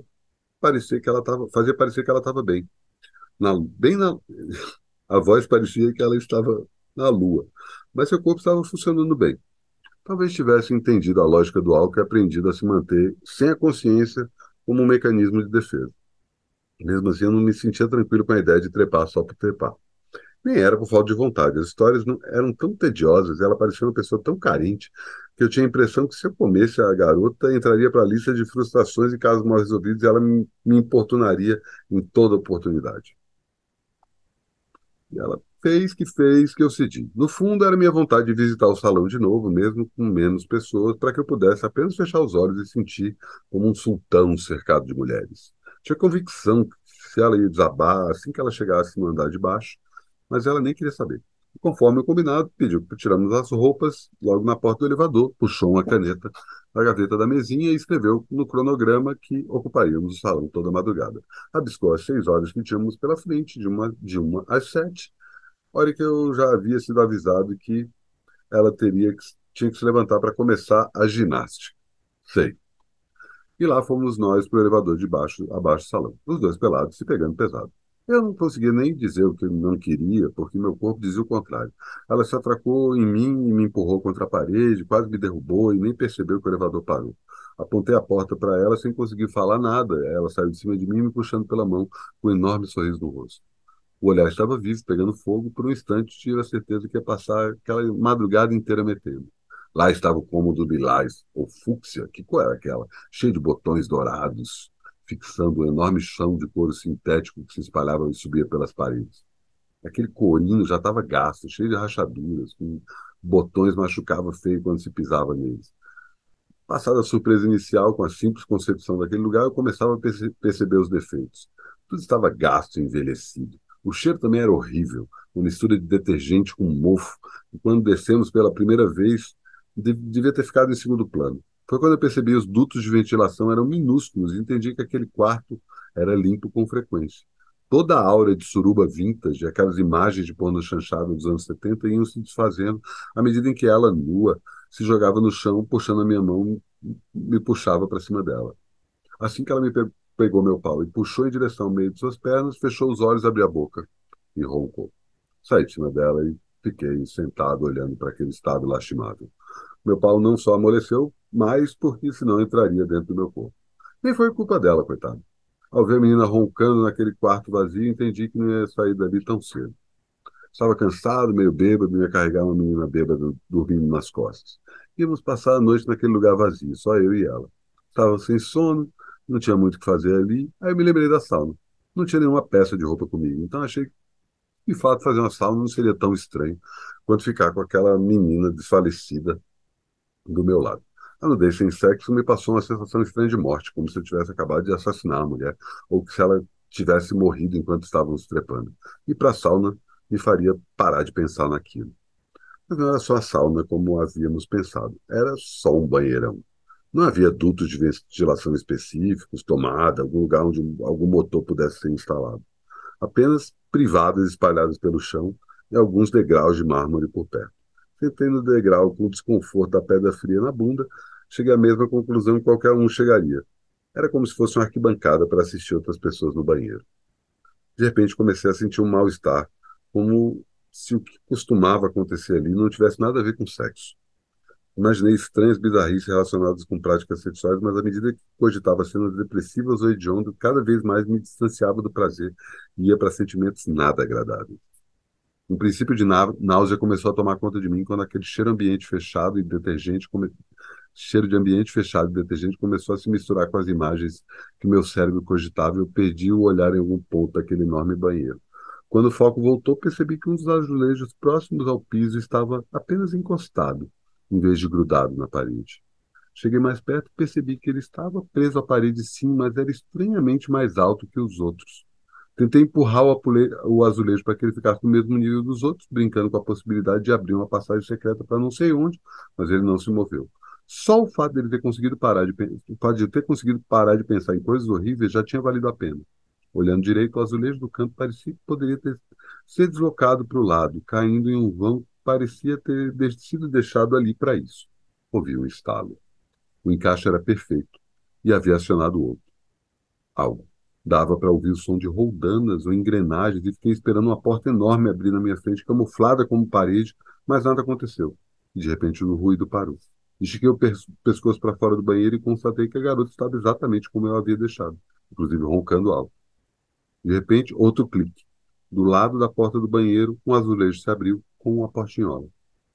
parecer 0.59 1.01
que 1.01 1.09
ela 1.09 1.23
tava, 1.23 1.47
fazia 1.53 1.75
parecer 1.75 2.03
que 2.03 2.09
ela 2.11 2.19
estava 2.19 2.43
bem. 2.43 2.67
Na, 3.39 3.53
bem 3.59 3.97
na, 3.97 4.17
a 5.09 5.19
voz 5.19 5.47
parecia 5.47 5.93
que 5.93 6.03
ela 6.03 6.17
estava 6.17 6.65
na 6.95 7.09
lua, 7.09 7.47
mas 7.93 8.09
seu 8.09 8.21
corpo 8.21 8.39
estava 8.39 8.63
funcionando 8.63 9.15
bem. 9.15 9.37
talvez 10.03 10.33
tivesse 10.33 10.73
entendido 10.73 11.21
a 11.21 11.25
lógica 11.25 11.61
do 11.61 11.75
álcool 11.75 11.99
e 11.99 12.03
aprendido 12.03 12.49
a 12.49 12.53
se 12.53 12.65
manter 12.65 13.15
sem 13.25 13.49
a 13.49 13.55
consciência 13.55 14.29
como 14.65 14.83
um 14.83 14.87
mecanismo 14.87 15.43
de 15.43 15.49
defesa. 15.49 15.91
Mesmo 16.83 17.09
assim, 17.09 17.25
eu 17.25 17.31
não 17.31 17.41
me 17.41 17.53
sentia 17.53 17.87
tranquilo 17.87 18.25
com 18.25 18.33
a 18.33 18.39
ideia 18.39 18.59
de 18.59 18.69
trepar 18.69 19.07
só 19.07 19.23
por 19.23 19.35
trepar. 19.35 19.73
Nem 20.43 20.57
era 20.57 20.77
por 20.77 20.87
falta 20.87 21.11
de 21.11 21.17
vontade. 21.17 21.59
As 21.59 21.67
histórias 21.67 22.05
não, 22.05 22.19
eram 22.25 22.53
tão 22.53 22.75
tediosas 22.75 23.39
ela 23.41 23.57
parecia 23.57 23.87
uma 23.87 23.93
pessoa 23.93 24.21
tão 24.23 24.37
carente 24.37 24.91
que 25.37 25.43
eu 25.43 25.49
tinha 25.49 25.65
a 25.65 25.69
impressão 25.69 26.07
que 26.07 26.15
se 26.15 26.27
eu 26.27 26.35
comesse 26.35 26.81
a 26.81 26.93
garota, 26.93 27.53
entraria 27.53 27.91
para 27.91 28.01
a 28.01 28.05
lista 28.05 28.33
de 28.33 28.45
frustrações 28.45 29.13
e 29.13 29.17
casos 29.17 29.45
mal 29.45 29.59
resolvidos 29.59 30.03
e 30.03 30.07
ela 30.07 30.19
me, 30.19 30.47
me 30.65 30.77
importunaria 30.77 31.61
em 31.89 32.01
toda 32.01 32.35
oportunidade. 32.35 33.15
E 35.11 35.19
ela 35.19 35.39
fez 35.61 35.93
que 35.93 36.05
fez 36.05 36.55
que 36.55 36.63
eu 36.63 36.69
cedi. 36.69 37.09
No 37.15 37.27
fundo, 37.27 37.63
era 37.63 37.77
minha 37.77 37.91
vontade 37.91 38.25
de 38.27 38.33
visitar 38.33 38.67
o 38.67 38.75
salão 38.75 39.07
de 39.07 39.19
novo, 39.19 39.49
mesmo 39.49 39.89
com 39.95 40.03
menos 40.03 40.45
pessoas, 40.45 40.97
para 40.97 41.13
que 41.13 41.19
eu 41.19 41.25
pudesse 41.25 41.65
apenas 41.65 41.95
fechar 41.95 42.19
os 42.21 42.33
olhos 42.33 42.59
e 42.61 42.65
sentir 42.71 43.15
como 43.49 43.69
um 43.69 43.75
sultão 43.75 44.35
cercado 44.37 44.85
de 44.85 44.93
mulheres. 44.93 45.53
Tinha 45.83 45.95
convicção 45.95 46.65
que 46.65 46.75
se 46.85 47.21
ela 47.21 47.37
ia 47.37 47.49
desabar 47.49 48.09
assim 48.09 48.31
que 48.31 48.39
ela 48.39 48.51
chegasse 48.51 48.99
no 48.99 49.07
andar 49.07 49.29
de 49.29 49.39
baixo, 49.39 49.77
mas 50.29 50.45
ela 50.45 50.61
nem 50.61 50.73
queria 50.73 50.91
saber. 50.91 51.21
Conforme 51.59 51.99
o 51.99 52.03
combinado, 52.03 52.49
pediu 52.57 52.81
para 52.81 52.97
tirarmos 52.97 53.33
as 53.33 53.51
roupas 53.51 54.09
logo 54.21 54.43
na 54.45 54.55
porta 54.55 54.79
do 54.79 54.85
elevador, 54.87 55.33
puxou 55.37 55.71
uma 55.71 55.83
caneta 55.83 56.31
da 56.73 56.83
gaveta 56.83 57.17
da 57.17 57.27
mesinha 57.27 57.71
e 57.71 57.75
escreveu 57.75 58.25
no 58.31 58.47
cronograma 58.47 59.15
que 59.21 59.45
ocuparíamos 59.49 60.15
o 60.15 60.19
salão 60.19 60.47
toda 60.47 60.69
a 60.69 60.71
madrugada. 60.71 61.21
Abiscou 61.51 61.93
as 61.93 62.05
seis 62.05 62.27
horas 62.27 62.51
que 62.53 62.63
tínhamos 62.63 62.95
pela 62.95 63.17
frente, 63.17 63.59
de 63.59 63.67
uma, 63.67 63.93
de 64.01 64.17
uma 64.17 64.45
às 64.47 64.71
sete, 64.71 65.13
hora 65.73 65.93
que 65.93 66.01
eu 66.01 66.33
já 66.33 66.49
havia 66.53 66.79
sido 66.79 67.01
avisado 67.01 67.55
que 67.57 67.89
ela 68.51 68.75
teria 68.75 69.13
que, 69.15 69.23
tinha 69.53 69.71
que 69.71 69.77
se 69.77 69.85
levantar 69.85 70.19
para 70.19 70.33
começar 70.33 70.89
a 70.95 71.07
ginástica. 71.07 71.75
Sei. 72.25 72.60
E 73.61 73.65
lá 73.67 73.83
fomos 73.83 74.17
nós 74.17 74.47
para 74.47 74.57
o 74.57 74.61
elevador 74.63 74.97
de 74.97 75.05
baixo, 75.05 75.47
abaixo 75.53 75.85
do 75.85 75.89
salão, 75.89 76.19
os 76.25 76.39
dois 76.39 76.57
pelados 76.57 76.97
se 76.97 77.05
pegando 77.05 77.35
pesado. 77.35 77.71
Eu 78.07 78.23
não 78.23 78.33
conseguia 78.33 78.71
nem 78.71 78.91
dizer 78.95 79.23
o 79.23 79.35
que 79.35 79.45
eu 79.45 79.51
não 79.51 79.77
queria, 79.77 80.31
porque 80.31 80.57
meu 80.57 80.75
corpo 80.75 80.99
dizia 80.99 81.21
o 81.21 81.25
contrário. 81.25 81.71
Ela 82.09 82.23
se 82.23 82.35
atracou 82.35 82.97
em 82.97 83.05
mim 83.05 83.27
e 83.27 83.53
me 83.53 83.65
empurrou 83.65 84.01
contra 84.01 84.23
a 84.23 84.27
parede, 84.27 84.83
quase 84.83 85.07
me 85.07 85.15
derrubou 85.15 85.75
e 85.75 85.77
nem 85.77 85.93
percebeu 85.95 86.41
que 86.41 86.47
o 86.47 86.49
elevador 86.49 86.81
parou. 86.81 87.15
Apontei 87.55 87.93
a 87.93 88.01
porta 88.01 88.35
para 88.35 88.59
ela 88.59 88.75
sem 88.77 88.91
conseguir 88.91 89.27
falar 89.29 89.59
nada. 89.59 89.93
Ela 90.07 90.27
saiu 90.31 90.49
de 90.49 90.57
cima 90.57 90.75
de 90.75 90.87
mim, 90.87 91.03
me 91.03 91.11
puxando 91.11 91.45
pela 91.45 91.63
mão, 91.63 91.87
com 92.19 92.29
um 92.29 92.31
enorme 92.31 92.65
sorriso 92.65 92.99
no 92.99 93.09
rosto. 93.09 93.43
O 94.01 94.09
olhar 94.09 94.27
estava 94.27 94.57
vivo, 94.57 94.83
pegando 94.87 95.13
fogo. 95.13 95.51
Por 95.51 95.67
um 95.67 95.71
instante, 95.71 96.17
tive 96.17 96.39
a 96.41 96.43
certeza 96.43 96.89
que 96.89 96.97
ia 96.97 97.03
passar 97.03 97.51
aquela 97.51 97.83
madrugada 97.93 98.55
inteira 98.55 98.83
metendo. 98.83 99.27
Lá 99.73 99.89
estava 99.89 100.17
o 100.17 100.25
cômodo 100.25 100.65
lilás, 100.65 101.23
ou 101.33 101.47
fúcsia, 101.47 102.07
que 102.11 102.23
cor 102.23 102.43
era 102.43 102.53
aquela? 102.53 102.85
Cheio 103.09 103.31
de 103.31 103.39
botões 103.39 103.87
dourados, 103.87 104.71
fixando 105.05 105.61
um 105.61 105.65
enorme 105.65 105.99
chão 105.99 106.37
de 106.37 106.47
couro 106.47 106.73
sintético 106.73 107.43
que 107.45 107.53
se 107.53 107.61
espalhava 107.61 108.09
e 108.09 108.13
subia 108.13 108.45
pelas 108.45 108.73
paredes. 108.73 109.23
Aquele 109.83 110.09
corinho 110.09 110.65
já 110.65 110.75
estava 110.75 111.01
gasto, 111.01 111.49
cheio 111.49 111.69
de 111.69 111.75
rachaduras, 111.75 112.53
com 112.53 112.81
botões 113.21 113.75
machucava 113.75 114.31
feio 114.33 114.61
quando 114.61 114.81
se 114.81 114.91
pisava 114.91 115.33
neles. 115.33 115.73
Passada 116.67 116.99
a 116.99 117.03
surpresa 117.03 117.45
inicial 117.45 117.93
com 117.93 118.03
a 118.03 118.09
simples 118.09 118.45
concepção 118.45 118.97
daquele 118.97 119.21
lugar, 119.21 119.43
eu 119.43 119.51
começava 119.51 119.95
a 119.95 119.97
perce 119.97 120.29
perceber 120.39 120.77
os 120.77 120.89
defeitos. 120.89 121.49
Tudo 121.89 121.99
estava 121.99 122.29
gasto 122.29 122.79
e 122.79 122.83
envelhecido. 122.83 123.59
O 123.83 123.91
cheiro 123.91 124.19
também 124.19 124.41
era 124.41 124.51
horrível, 124.51 125.09
uma 125.33 125.43
mistura 125.43 125.77
de 125.77 125.85
detergente 125.85 126.55
com 126.55 126.69
mofo. 126.69 127.17
E 127.51 127.59
quando 127.59 127.83
descemos 127.83 128.29
pela 128.29 128.53
primeira 128.53 128.87
vez, 128.87 129.35
devia 129.75 130.33
ter 130.33 130.43
ficado 130.43 130.71
em 130.71 130.75
segundo 130.75 131.07
plano. 131.07 131.41
Foi 131.69 131.79
quando 131.79 131.93
eu 131.93 131.99
percebi 131.99 132.35
os 132.35 132.45
dutos 132.45 132.83
de 132.83 132.89
ventilação 132.89 133.51
eram 133.51 133.65
minúsculos 133.65 134.33
e 134.33 134.39
entendi 134.39 134.75
que 134.75 134.81
aquele 134.81 135.05
quarto 135.05 135.61
era 135.95 136.15
limpo 136.15 136.49
com 136.49 136.67
frequência. 136.67 137.25
Toda 137.69 137.95
a 137.95 138.03
aura 138.05 138.35
de 138.35 138.43
suruba 138.43 138.85
vintage, 138.85 139.45
aquelas 139.45 139.77
imagens 139.77 140.25
de 140.25 140.33
porno 140.33 140.61
chanchado 140.61 141.15
dos 141.15 141.25
anos 141.25 141.45
70 141.45 141.87
iam 141.87 142.03
se 142.03 142.19
desfazendo 142.19 142.81
à 143.15 143.23
medida 143.23 143.47
em 143.47 143.53
que 143.53 143.65
ela, 143.65 143.93
nua, 143.93 144.41
se 144.69 144.83
jogava 144.83 145.21
no 145.21 145.31
chão, 145.31 145.63
puxando 145.63 146.01
a 146.01 146.05
minha 146.05 146.21
mão, 146.21 146.61
me 147.13 147.39
puxava 147.39 147.87
para 147.87 147.99
cima 147.99 148.21
dela. 148.21 148.53
Assim 149.19 149.45
que 149.45 149.51
ela 149.51 149.61
me 149.61 149.71
pegou 150.17 150.43
meu 150.43 150.59
pau 150.59 150.83
e 150.83 150.87
puxou 150.87 151.27
em 151.27 151.31
direção 151.31 151.67
ao 151.67 151.71
meio 151.71 151.91
de 151.91 151.99
suas 151.99 152.17
pernas, 152.17 152.57
fechou 152.57 152.91
os 152.91 152.99
olhos, 152.99 153.23
abriu 153.23 153.45
a 153.45 153.49
boca 153.49 153.87
e 154.35 154.43
roncou. 154.43 154.91
Saí 155.41 155.65
de 155.65 155.73
cima 155.73 155.89
dela 155.89 156.23
e 156.27 156.35
fiquei 156.61 157.05
sentado 157.05 157.63
olhando 157.63 157.95
para 157.95 158.09
aquele 158.09 158.29
estado 158.29 158.65
lastimável. 158.65 159.29
Meu 159.85 159.97
pau 159.97 160.19
não 160.19 160.37
só 160.37 160.53
amoleceu, 160.55 161.13
mas 161.31 161.73
porque 161.73 162.11
senão 162.13 162.41
entraria 162.41 162.85
dentro 162.85 163.07
do 163.07 163.15
meu 163.15 163.31
corpo. 163.31 163.53
Nem 164.03 164.13
foi 164.13 164.33
culpa 164.33 164.59
dela, 164.59 164.83
coitada. 164.83 165.19
Ao 165.71 165.85
ver 165.85 165.97
a 165.97 165.99
menina 166.01 166.25
roncando 166.25 166.83
naquele 166.83 167.13
quarto 167.13 167.49
vazio, 167.49 167.87
entendi 167.87 168.27
que 168.27 168.37
não 168.37 168.49
ia 168.49 168.67
sair 168.67 168.93
dali 168.93 169.23
tão 169.23 169.41
cedo. 169.41 169.73
Estava 170.51 170.75
cansado, 170.75 171.33
meio 171.33 171.51
bêbado, 171.51 172.01
ia 172.01 172.09
carregar 172.09 172.43
uma 172.43 172.53
menina 172.53 172.85
bêbada 172.85 173.31
dormindo 173.49 173.87
nas 173.87 174.11
costas. 174.11 174.59
Íamos 174.97 175.21
passar 175.21 175.55
a 175.55 175.61
noite 175.61 175.87
naquele 175.87 176.11
lugar 176.11 176.35
vazio, 176.35 176.75
só 176.75 176.97
eu 176.97 177.13
e 177.13 177.25
ela. 177.25 177.47
Estava 177.89 178.17
sem 178.19 178.37
sono, 178.37 178.91
não 179.27 179.39
tinha 179.39 179.55
muito 179.55 179.75
o 179.75 179.79
que 179.79 179.85
fazer 179.85 180.13
ali, 180.13 180.49
aí 180.59 180.71
eu 180.71 180.75
me 180.75 180.83
lembrei 180.83 181.07
da 181.09 181.19
sauna. 181.19 181.53
Não 181.95 182.05
tinha 182.05 182.19
nenhuma 182.19 182.45
peça 182.45 182.77
de 182.77 182.83
roupa 182.83 183.07
comigo, 183.07 183.41
então 183.43 183.61
achei 183.61 183.85
que, 183.85 183.91
de 184.67 184.75
fato, 184.75 185.03
fazer 185.03 185.19
uma 185.19 185.29
sauna 185.29 185.59
não 185.59 185.67
seria 185.67 185.95
tão 185.95 186.13
estranho 186.13 186.59
quanto 187.05 187.23
ficar 187.23 187.51
com 187.53 187.61
aquela 187.61 187.97
menina 187.97 188.51
desfalecida 188.51 189.41
do 190.25 190.43
meu 190.43 190.59
lado. 190.59 190.83
A 191.21 191.27
nudez 191.27 191.57
sem 191.57 191.69
sexo 191.69 192.11
me 192.13 192.23
passou 192.23 192.55
uma 192.55 192.61
sensação 192.61 193.01
estranha 193.01 193.29
de 193.29 193.37
morte, 193.37 193.73
como 193.73 193.87
se 193.89 193.97
eu 193.97 194.03
tivesse 194.03 194.31
acabado 194.31 194.63
de 194.63 194.73
assassinar 194.73 195.21
a 195.21 195.25
mulher, 195.25 195.55
ou 195.89 196.03
que 196.03 196.13
se 196.13 196.21
ela 196.21 196.43
tivesse 196.69 197.13
morrido 197.13 197.57
enquanto 197.57 197.83
estávamos 197.83 198.25
trepando. 198.25 198.73
E 199.07 199.13
para 199.13 199.31
a 199.31 199.33
sauna 199.33 199.77
me 200.09 200.17
faria 200.17 200.55
parar 200.75 201.03
de 201.03 201.11
pensar 201.11 201.47
naquilo. 201.49 201.93
Mas 202.67 202.79
não 202.79 202.89
era 202.89 202.99
só 202.99 203.15
a 203.17 203.21
sauna 203.21 203.63
como 203.63 203.99
havíamos 203.99 204.45
pensado, 204.45 204.99
era 205.09 205.33
só 205.37 205.77
um 205.77 205.85
banheirão. 205.85 206.41
Não 206.91 207.03
havia 207.03 207.31
dutos 207.31 207.69
de 207.69 207.77
ventilação 207.77 208.53
específicos, 208.53 209.43
tomada, 209.43 210.01
algum 210.01 210.21
lugar 210.21 210.45
onde 210.45 210.59
algum 210.81 211.07
motor 211.07 211.43
pudesse 211.43 211.79
ser 211.79 211.91
instalado. 211.91 212.43
Apenas 213.01 213.53
privadas 213.71 214.29
espalhadas 214.29 214.77
pelo 214.77 214.99
chão 214.99 215.35
e 215.71 215.75
alguns 215.75 216.11
degraus 216.11 216.55
de 216.55 216.63
mármore 216.63 217.07
por 217.07 217.25
perto. 217.27 217.51
Sentei 217.99 218.29
no 218.29 218.43
degrau 218.43 218.95
com 218.95 219.07
o 219.07 219.09
desconforto 219.09 219.71
da 219.71 219.81
pedra 219.81 220.11
fria 220.11 220.39
na 220.39 220.51
bunda, 220.51 220.87
cheguei 221.29 221.53
à 221.53 221.57
mesma 221.57 221.89
conclusão 221.89 222.37
que 222.37 222.43
qualquer 222.43 222.71
um 222.73 222.87
chegaria. 222.87 223.43
Era 223.95 224.09
como 224.09 224.25
se 224.25 224.35
fosse 224.35 224.57
uma 224.57 224.65
arquibancada 224.65 225.27
para 225.27 225.41
assistir 225.41 225.75
outras 225.75 225.97
pessoas 225.97 226.35
no 226.35 226.43
banheiro. 226.43 226.85
De 227.77 227.85
repente 227.85 228.15
comecei 228.15 228.49
a 228.49 228.53
sentir 228.53 228.81
um 228.81 228.89
mal-estar, 228.89 229.49
como 229.91 230.45
se 230.71 230.95
o 230.95 231.01
que 231.01 231.17
costumava 231.25 231.87
acontecer 231.87 232.37
ali 232.37 232.51
não 232.51 232.69
tivesse 232.69 232.99
nada 232.99 233.19
a 233.19 233.23
ver 233.23 233.35
com 233.35 233.45
sexo. 233.45 233.95
Imaginei 234.77 235.13
estranhas 235.13 235.57
bizarrices 235.57 236.07
relacionadas 236.07 236.63
com 236.63 236.79
práticas 236.79 237.21
sexuais, 237.21 237.59
mas 237.61 237.77
à 237.77 237.83
medida 237.83 238.13
que 238.13 238.19
cogitava 238.37 238.85
cenas 238.85 239.13
depressivas 239.15 239.81
ou 239.81 239.91
hediondas, 239.91 240.33
cada 240.39 240.63
vez 240.63 240.81
mais 240.81 241.05
me 241.05 241.19
distanciava 241.19 241.81
do 241.81 241.91
prazer 241.91 242.33
e 242.77 242.87
ia 242.87 242.97
para 242.97 243.11
sentimentos 243.11 243.67
nada 243.67 244.03
agradáveis. 244.03 244.59
Um 245.49 245.57
princípio 245.57 245.93
de 245.93 246.05
náusea 246.05 246.77
começou 246.77 247.11
a 247.11 247.13
tomar 247.13 247.37
conta 247.37 247.59
de 247.59 247.67
mim 247.67 247.83
quando 247.83 248.03
aquele 248.03 248.23
cheiro 248.23 248.51
ambiente 248.51 248.87
fechado 248.87 249.37
e 249.37 249.43
detergente 249.43 250.07
come... 250.09 250.29
cheiro 250.93 251.27
de 251.27 251.35
ambiente 251.35 251.71
fechado 251.73 252.09
e 252.09 252.13
detergente 252.13 252.57
começou 252.57 252.95
a 252.95 252.97
se 252.97 253.09
misturar 253.09 253.49
com 253.49 253.57
as 253.57 253.67
imagens 253.67 254.23
que 254.57 254.67
meu 254.67 254.83
cérebro 254.83 255.21
cogitava 255.21 255.75
e 255.75 255.79
eu 255.79 255.87
perdi 255.87 256.31
o 256.31 256.41
olhar 256.43 256.73
em 256.73 256.79
algum 256.79 256.99
ponto 256.99 257.33
daquele 257.33 257.63
enorme 257.63 257.95
banheiro. 257.97 258.41
Quando 258.87 259.07
o 259.07 259.11
foco 259.11 259.41
voltou, 259.41 259.75
percebi 259.75 260.17
que 260.17 260.29
um 260.29 260.35
dos 260.35 260.47
azulejos 260.47 261.13
próximos 261.19 261.67
ao 261.67 261.81
piso 261.81 262.17
estava 262.17 262.63
apenas 262.71 263.13
encostado 263.13 263.91
em 264.31 264.39
vez 264.39 264.59
de 264.59 264.67
grudado 264.67 265.15
na 265.15 265.27
parede. 265.27 265.81
Cheguei 266.33 266.59
mais 266.59 266.79
perto 266.79 267.07
e 267.07 267.15
percebi 267.15 267.57
que 267.57 267.69
ele 267.69 267.79
estava 267.79 268.23
preso 268.31 268.57
à 268.57 268.63
parede 268.63 269.03
sim, 269.03 269.27
mas 269.27 269.55
era 269.57 269.69
estranhamente 269.69 270.49
mais 270.49 270.77
alto 270.77 271.07
que 271.07 271.19
os 271.19 271.39
outros. 271.39 271.85
Tentei 272.35 272.61
empurrar 272.61 273.03
o, 273.03 273.21
o 273.65 273.83
azulejo 273.83 274.23
para 274.23 274.35
que 274.35 274.45
ele 274.45 274.53
ficasse 274.53 274.83
no 274.83 274.89
mesmo 274.89 275.17
nível 275.17 275.43
dos 275.43 275.61
outros, 275.61 275.87
brincando 275.91 276.31
com 276.31 276.37
a 276.37 276.43
possibilidade 276.43 277.03
de 277.03 277.11
abrir 277.11 277.35
uma 277.35 277.47
passagem 277.47 277.85
secreta 277.85 278.23
para 278.23 278.39
não 278.39 278.49
sei 278.49 278.71
onde, 278.71 278.99
mas 279.37 279.49
ele 279.49 279.61
não 279.61 279.77
se 279.77 279.91
moveu. 279.91 280.29
Só 280.65 281.03
o 281.03 281.07
fato 281.07 281.33
dele 281.33 281.49
ter 281.49 281.61
conseguido 281.61 281.97
parar 281.97 282.25
de, 282.25 282.33
o 282.67 282.77
fato 282.79 282.97
de 282.97 283.07
ter 283.09 283.23
conseguido 283.23 283.61
parar 283.67 283.97
de 283.97 284.05
pensar 284.05 284.35
em 284.35 284.39
coisas 284.41 284.69
horríveis 284.69 285.11
já 285.11 285.23
tinha 285.23 285.41
valido 285.41 285.67
a 285.67 285.75
pena. 285.75 285.99
Olhando 286.53 286.81
direito, 286.81 287.17
o 287.17 287.19
azulejo 287.21 287.59
do 287.59 287.69
canto 287.69 287.93
parecia 287.93 288.33
que 288.33 288.39
poderia 288.45 288.77
ter 288.77 288.99
ser 289.45 289.67
deslocado 289.67 290.23
para 290.25 290.39
o 290.39 290.43
lado, 290.43 290.81
caindo 290.87 291.29
em 291.29 291.35
um 291.35 291.51
vão 291.51 291.85
parecia 292.03 292.57
ter 292.57 292.93
sido 293.13 293.47
deixado 293.47 293.95
ali 293.95 294.13
para 294.13 294.35
isso. 294.35 294.67
Ouvi 295.11 295.37
um 295.37 295.45
estalo. 295.45 295.97
O 296.63 296.71
encaixe 296.71 297.07
era 297.07 297.19
perfeito 297.19 297.79
e 298.23 298.31
havia 298.31 298.55
acionado 298.55 299.01
outro. 299.01 299.23
Algo. 300.15 300.47
Dava 300.83 301.17
para 301.17 301.31
ouvir 301.31 301.51
o 301.51 301.55
som 301.55 301.77
de 301.77 301.87
roldanas 301.87 302.65
ou 302.65 302.73
engrenagens 302.73 303.45
e 303.45 303.53
fiquei 303.53 303.71
esperando 303.71 304.07
uma 304.07 304.19
porta 304.19 304.49
enorme 304.49 304.89
abrir 304.89 305.11
na 305.11 305.19
minha 305.19 305.37
frente, 305.37 305.63
camuflada 305.63 306.27
como 306.27 306.47
parede, 306.47 306.95
mas 307.25 307.45
nada 307.45 307.61
aconteceu. 307.61 308.17
E 308.55 308.59
de 308.59 308.67
repente 308.67 309.03
o 309.03 309.15
ruído 309.15 309.47
parou. 309.47 309.77
Estiquei 310.19 310.49
o 310.49 310.57
pescoço 311.03 311.39
para 311.39 311.55
fora 311.55 311.75
do 311.75 311.81
banheiro 311.81 312.15
e 312.15 312.19
constatei 312.19 312.67
que 312.67 312.77
a 312.77 312.81
garota 312.81 313.09
estava 313.09 313.35
exatamente 313.35 313.89
como 313.89 314.07
eu 314.07 314.15
havia 314.15 314.37
deixado, 314.37 314.77
inclusive 315.11 315.43
roncando 315.43 315.91
alto. 315.91 316.11
De 317.03 317.13
repente, 317.13 317.53
outro 317.55 317.87
clique. 317.87 318.23
Do 318.71 318.83
lado 318.83 319.17
da 319.17 319.27
porta 319.27 319.59
do 319.59 319.67
banheiro, 319.67 320.19
um 320.25 320.33
azulejo 320.33 320.79
se 320.79 320.89
abriu 320.89 321.23
com 321.41 321.57
uma 321.57 321.69
portinhola. 321.69 322.27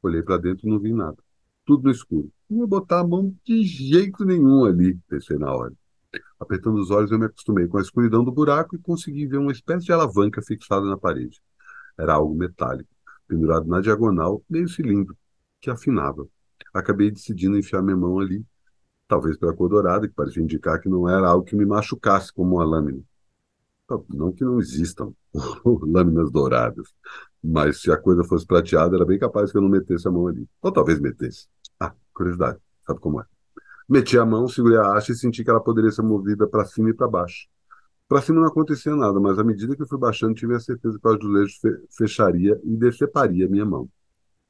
Olhei 0.02 0.23
para 0.23 0.38
dentro 0.38 0.66
e 0.66 0.70
não 0.70 0.78
vi 0.78 0.92
nada. 0.92 1.16
Tudo 1.64 1.85
no 1.85 1.90
escuro. 1.90 2.30
Não 2.49 2.61
ia 2.61 2.66
botar 2.66 3.00
a 3.00 3.06
mão 3.06 3.35
de 3.44 3.62
jeito 3.64 4.25
nenhum 4.25 4.64
ali, 4.64 4.99
pensei 5.08 5.38
na 5.38 5.52
hora. 5.52 5.73
Apertando 6.38 6.76
os 6.76 6.90
olhos, 6.90 7.11
eu 7.11 7.18
me 7.18 7.26
acostumei 7.26 7.66
com 7.66 7.78
a 7.78 7.80
escuridão 7.80 8.25
do 8.25 8.30
buraco 8.32 8.76
e 8.76 8.78
consegui 8.78 9.26
ver 9.26 9.38
uma 9.38 9.52
espécie 9.52 9.87
de 9.87 9.92
alavanca 9.92 10.42
fixada 10.42 10.87
na 10.87 10.96
parede. 10.96 11.40
Era 11.99 12.14
algo 12.14 12.35
metálico, 12.35 12.90
pendurado 13.26 13.66
na 13.66 13.80
diagonal, 13.80 14.42
meio 14.49 14.68
cilindro, 14.68 15.16
que 15.61 15.70
afinava. 15.70 16.26
Acabei 16.73 17.11
decidindo 17.11 17.58
enfiar 17.58 17.82
minha 17.82 17.96
mão 17.96 18.18
ali, 18.18 18.44
talvez 19.08 19.37
pela 19.37 19.54
cor 19.54 19.68
dourada, 19.68 20.06
que 20.06 20.14
parecia 20.14 20.42
indicar 20.42 20.80
que 20.80 20.88
não 20.88 21.08
era 21.08 21.28
algo 21.28 21.44
que 21.44 21.56
me 21.56 21.64
machucasse 21.64 22.32
como 22.32 22.56
uma 22.56 22.64
lâmina. 22.64 23.02
Não 24.08 24.32
que 24.32 24.44
não 24.44 24.58
existam 24.58 25.12
lâminas 25.83 26.31
douradas, 26.31 26.87
mas 27.43 27.81
se 27.81 27.90
a 27.90 27.97
coisa 27.97 28.25
fosse 28.25 28.47
prateada, 28.47 28.97
era 28.97 29.05
bem 29.05 29.19
capaz 29.19 29.52
que 29.52 29.59
eu 29.59 29.62
não 29.62 29.69
metesse 29.69 30.07
a 30.09 30.11
mão 30.11 30.26
ali. 30.26 30.49
Ou 30.62 30.73
talvez 30.73 31.00
metesse. 31.00 31.49
Ah, 31.78 31.93
curiosidade, 32.12 32.59
sabe 32.87 33.00
como 33.00 33.21
é? 33.21 33.25
Meti 33.88 34.19
a 34.19 34.25
mão, 34.25 34.49
segurei 34.49 34.78
a 34.78 34.97
haste 34.97 35.12
e 35.12 35.14
senti 35.14 35.45
que 35.45 35.50
ela 35.50 35.61
poderia 35.61 35.90
ser 35.93 36.02
movida 36.02 36.47
para 36.47 36.64
cima 36.64 36.90
e 36.90 36.95
para 36.95 37.07
baixo. 37.07 37.47
Para 38.09 38.21
cima 38.21 38.40
não 38.40 38.49
acontecia 38.49 38.95
nada, 38.95 39.19
mas 39.21 39.38
à 39.38 39.45
medida 39.45 39.76
que 39.76 39.83
eu 39.83 39.87
fui 39.87 39.99
baixando, 39.99 40.35
tive 40.35 40.55
a 40.55 40.61
certeza 40.61 40.99
que 40.99 41.07
o 41.07 41.11
azulejo 41.11 41.55
fecharia 41.97 42.61
e 42.64 42.76
deceparia 42.76 43.49
minha 43.49 43.64
mão. 43.64 43.88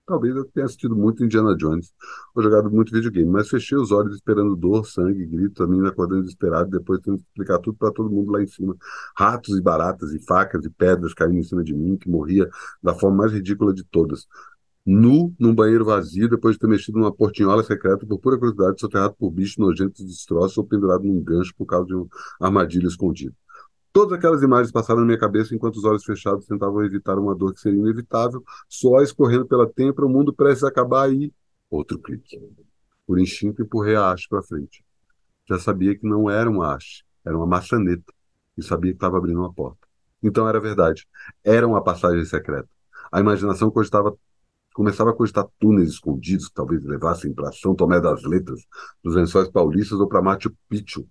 Talvez 0.06 0.36
eu 0.36 0.44
tenha 0.44 0.66
assistido 0.66 0.94
muito 0.94 1.24
Indiana 1.24 1.56
Jones 1.56 1.92
ou 2.32 2.40
jogado 2.40 2.70
muito 2.70 2.92
videogame, 2.92 3.28
mas 3.28 3.48
fechei 3.48 3.76
os 3.76 3.90
olhos 3.90 4.14
esperando 4.14 4.54
dor, 4.54 4.86
sangue, 4.86 5.26
gritos, 5.26 5.60
a 5.60 5.66
menina 5.66 5.88
acordando 5.88 6.22
desesperada, 6.22 6.70
depois 6.70 7.00
tendo 7.00 7.16
que 7.16 7.24
explicar 7.24 7.58
tudo 7.58 7.76
para 7.76 7.92
todo 7.92 8.08
mundo 8.08 8.30
lá 8.30 8.40
em 8.40 8.46
cima. 8.46 8.76
Ratos 9.16 9.58
e 9.58 9.60
baratas 9.60 10.12
e 10.12 10.20
facas 10.20 10.64
e 10.64 10.70
pedras 10.70 11.12
caindo 11.12 11.38
em 11.38 11.42
cima 11.42 11.64
de 11.64 11.74
mim, 11.74 11.96
que 11.96 12.08
morria 12.08 12.48
da 12.80 12.94
forma 12.94 13.16
mais 13.18 13.32
ridícula 13.32 13.74
de 13.74 13.82
todas. 13.82 14.28
Nu, 14.86 15.34
num 15.40 15.52
banheiro 15.52 15.84
vazio, 15.84 16.28
depois 16.28 16.54
de 16.54 16.60
ter 16.60 16.68
mexido 16.68 16.98
numa 16.98 17.12
portinhola 17.12 17.64
secreta, 17.64 18.06
por 18.06 18.20
pura 18.20 18.38
curiosidade, 18.38 18.80
soterrado 18.80 19.14
por 19.18 19.32
bichos 19.32 19.56
nojentos 19.58 20.00
e 20.00 20.06
destroços 20.06 20.56
ou 20.56 20.64
pendurado 20.64 21.02
num 21.02 21.20
gancho 21.20 21.52
por 21.56 21.66
causa 21.66 21.86
de 21.86 21.94
uma 21.94 22.06
armadilha 22.40 22.86
escondida. 22.86 23.34
Todas 23.96 24.12
aquelas 24.12 24.42
imagens 24.42 24.70
passaram 24.70 25.00
na 25.00 25.06
minha 25.06 25.18
cabeça 25.18 25.54
enquanto 25.54 25.76
os 25.76 25.84
olhos 25.84 26.04
fechados 26.04 26.44
tentavam 26.44 26.84
evitar 26.84 27.18
uma 27.18 27.34
dor 27.34 27.54
que 27.54 27.60
seria 27.62 27.80
inevitável, 27.80 28.44
só 28.68 29.00
escorrendo 29.00 29.46
pela 29.46 29.66
têmpora, 29.66 30.06
o 30.06 30.10
mundo 30.10 30.34
prestes 30.34 30.64
a 30.64 30.68
acabar 30.68 31.10
e 31.10 31.32
outro 31.70 31.98
clique. 31.98 32.38
Por 33.06 33.18
instinto, 33.18 33.62
empurrei 33.62 33.96
a 33.96 34.12
haste 34.12 34.28
para 34.28 34.42
frente. 34.42 34.84
Já 35.48 35.58
sabia 35.58 35.96
que 35.96 36.06
não 36.06 36.28
era 36.28 36.50
uma 36.50 36.74
haste, 36.74 37.06
era 37.24 37.34
uma 37.34 37.46
maçaneta, 37.46 38.12
e 38.58 38.62
sabia 38.62 38.92
que 38.92 38.98
estava 38.98 39.16
abrindo 39.16 39.40
uma 39.40 39.50
porta. 39.50 39.88
Então 40.22 40.46
era 40.46 40.60
verdade. 40.60 41.08
Era 41.42 41.66
uma 41.66 41.82
passagem 41.82 42.22
secreta. 42.26 42.68
A 43.10 43.18
imaginação 43.18 43.70
cogitava, 43.70 44.14
começava 44.74 45.08
a 45.08 45.14
cogitar 45.14 45.46
túneis 45.58 45.88
escondidos 45.88 46.48
que 46.48 46.54
talvez 46.54 46.84
levassem 46.84 47.32
para 47.32 47.50
São 47.50 47.74
Tomé 47.74 47.98
das 47.98 48.24
Letras, 48.24 48.60
dos 49.02 49.14
Lençóis 49.14 49.48
Paulistas 49.48 49.98
ou 49.98 50.06
para 50.06 50.20
Machu 50.20 50.54
Picchu, 50.68 51.08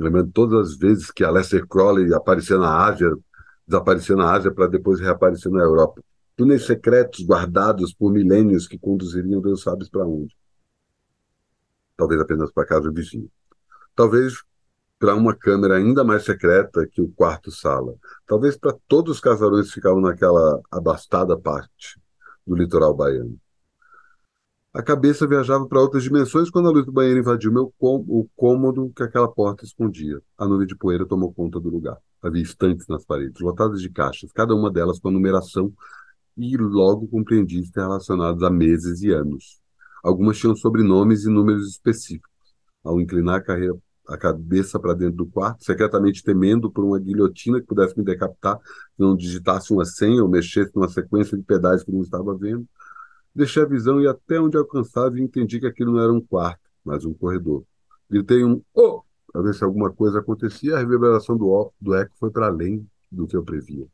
lembrando 0.00 0.32
todas 0.32 0.70
as 0.70 0.76
vezes 0.76 1.10
que 1.10 1.22
a 1.22 1.30
Lester 1.30 1.66
Crowley 1.66 2.12
aparecia 2.14 2.56
na 2.56 2.86
Ásia, 2.86 3.14
desaparecia 3.66 4.16
na 4.16 4.32
Ásia 4.32 4.50
para 4.50 4.66
depois 4.66 4.98
reaparecer 4.98 5.52
na 5.52 5.60
Europa. 5.60 6.02
Túneis 6.36 6.64
secretos 6.64 7.24
guardados 7.24 7.92
por 7.92 8.10
milênios 8.10 8.66
que 8.66 8.78
conduziriam 8.78 9.42
Deus 9.42 9.62
sabe 9.62 9.88
para 9.90 10.06
onde. 10.06 10.34
Talvez 11.96 12.20
apenas 12.20 12.50
para 12.50 12.66
casa 12.66 12.90
do 12.90 12.94
vizinho. 12.94 13.30
Talvez 13.94 14.42
para 14.98 15.14
uma 15.14 15.34
câmera 15.34 15.76
ainda 15.76 16.02
mais 16.02 16.24
secreta 16.24 16.86
que 16.90 17.02
o 17.02 17.10
quarto-sala. 17.10 17.94
Talvez 18.26 18.56
para 18.56 18.74
todos 18.88 19.16
os 19.16 19.20
casarões 19.20 19.68
que 19.68 19.74
ficavam 19.74 20.00
naquela 20.00 20.60
abastada 20.70 21.38
parte 21.38 22.00
do 22.46 22.54
litoral 22.54 22.94
baiano. 22.94 23.38
A 24.72 24.82
cabeça 24.82 25.26
viajava 25.26 25.66
para 25.66 25.80
outras 25.80 26.04
dimensões 26.04 26.48
quando 26.48 26.68
a 26.68 26.70
luz 26.70 26.86
do 26.86 26.92
banheiro 26.92 27.18
invadiu 27.18 27.52
meu 27.52 27.74
o 27.80 28.28
cômodo 28.36 28.92
que 28.94 29.02
aquela 29.02 29.26
porta 29.26 29.64
escondia. 29.64 30.22
A 30.38 30.46
nuvem 30.46 30.64
de 30.64 30.76
poeira 30.76 31.04
tomou 31.04 31.34
conta 31.34 31.58
do 31.58 31.68
lugar. 31.68 31.96
Havia 32.22 32.42
estantes 32.42 32.86
nas 32.86 33.04
paredes, 33.04 33.40
lotadas 33.40 33.82
de 33.82 33.90
caixas, 33.90 34.30
cada 34.30 34.54
uma 34.54 34.70
delas 34.70 35.00
com 35.00 35.08
a 35.08 35.10
numeração, 35.10 35.72
e 36.36 36.56
logo 36.56 37.08
compreendi 37.08 37.58
estar 37.58 37.82
relacionadas 37.82 38.44
a 38.44 38.48
meses 38.48 39.02
e 39.02 39.10
anos. 39.10 39.60
Algumas 40.04 40.38
tinham 40.38 40.54
sobrenomes 40.54 41.24
e 41.24 41.28
números 41.28 41.68
específicos. 41.68 42.30
Ao 42.84 43.00
inclinar 43.00 43.40
a, 43.40 43.42
carreira, 43.42 43.76
a 44.06 44.16
cabeça 44.16 44.78
para 44.78 44.94
dentro 44.94 45.16
do 45.16 45.26
quarto, 45.26 45.64
secretamente 45.64 46.22
temendo 46.22 46.70
por 46.70 46.84
uma 46.84 47.00
guilhotina 47.00 47.60
que 47.60 47.66
pudesse 47.66 47.98
me 47.98 48.04
decapitar 48.04 48.56
se 48.58 49.00
não 49.00 49.16
digitasse 49.16 49.72
uma 49.72 49.84
senha 49.84 50.22
ou 50.22 50.28
mexesse 50.28 50.70
numa 50.76 50.88
sequência 50.88 51.36
de 51.36 51.42
pedais 51.42 51.82
que 51.82 51.90
não 51.90 52.02
estava 52.02 52.36
vendo, 52.36 52.64
Deixei 53.34 53.62
a 53.62 53.66
visão 53.66 54.00
e 54.00 54.08
até 54.08 54.40
onde 54.40 54.56
alcançava 54.56 55.18
e 55.18 55.22
entendi 55.22 55.60
que 55.60 55.66
aquilo 55.66 55.92
não 55.92 56.00
era 56.00 56.12
um 56.12 56.20
quarto, 56.20 56.60
mas 56.84 57.04
um 57.04 57.14
corredor. 57.14 57.64
Gritei 58.08 58.44
um 58.44 58.62
oh! 58.74 59.02
para 59.32 59.42
ver 59.42 59.54
se 59.54 59.62
alguma 59.62 59.92
coisa 59.92 60.18
acontecia. 60.18 60.76
A 60.76 60.78
reverberação 60.78 61.36
do, 61.36 61.72
do 61.80 61.94
eco 61.94 62.12
foi 62.18 62.30
para 62.30 62.46
além 62.46 62.86
do 63.10 63.26
que 63.26 63.36
eu 63.36 63.44
previa. 63.44 63.86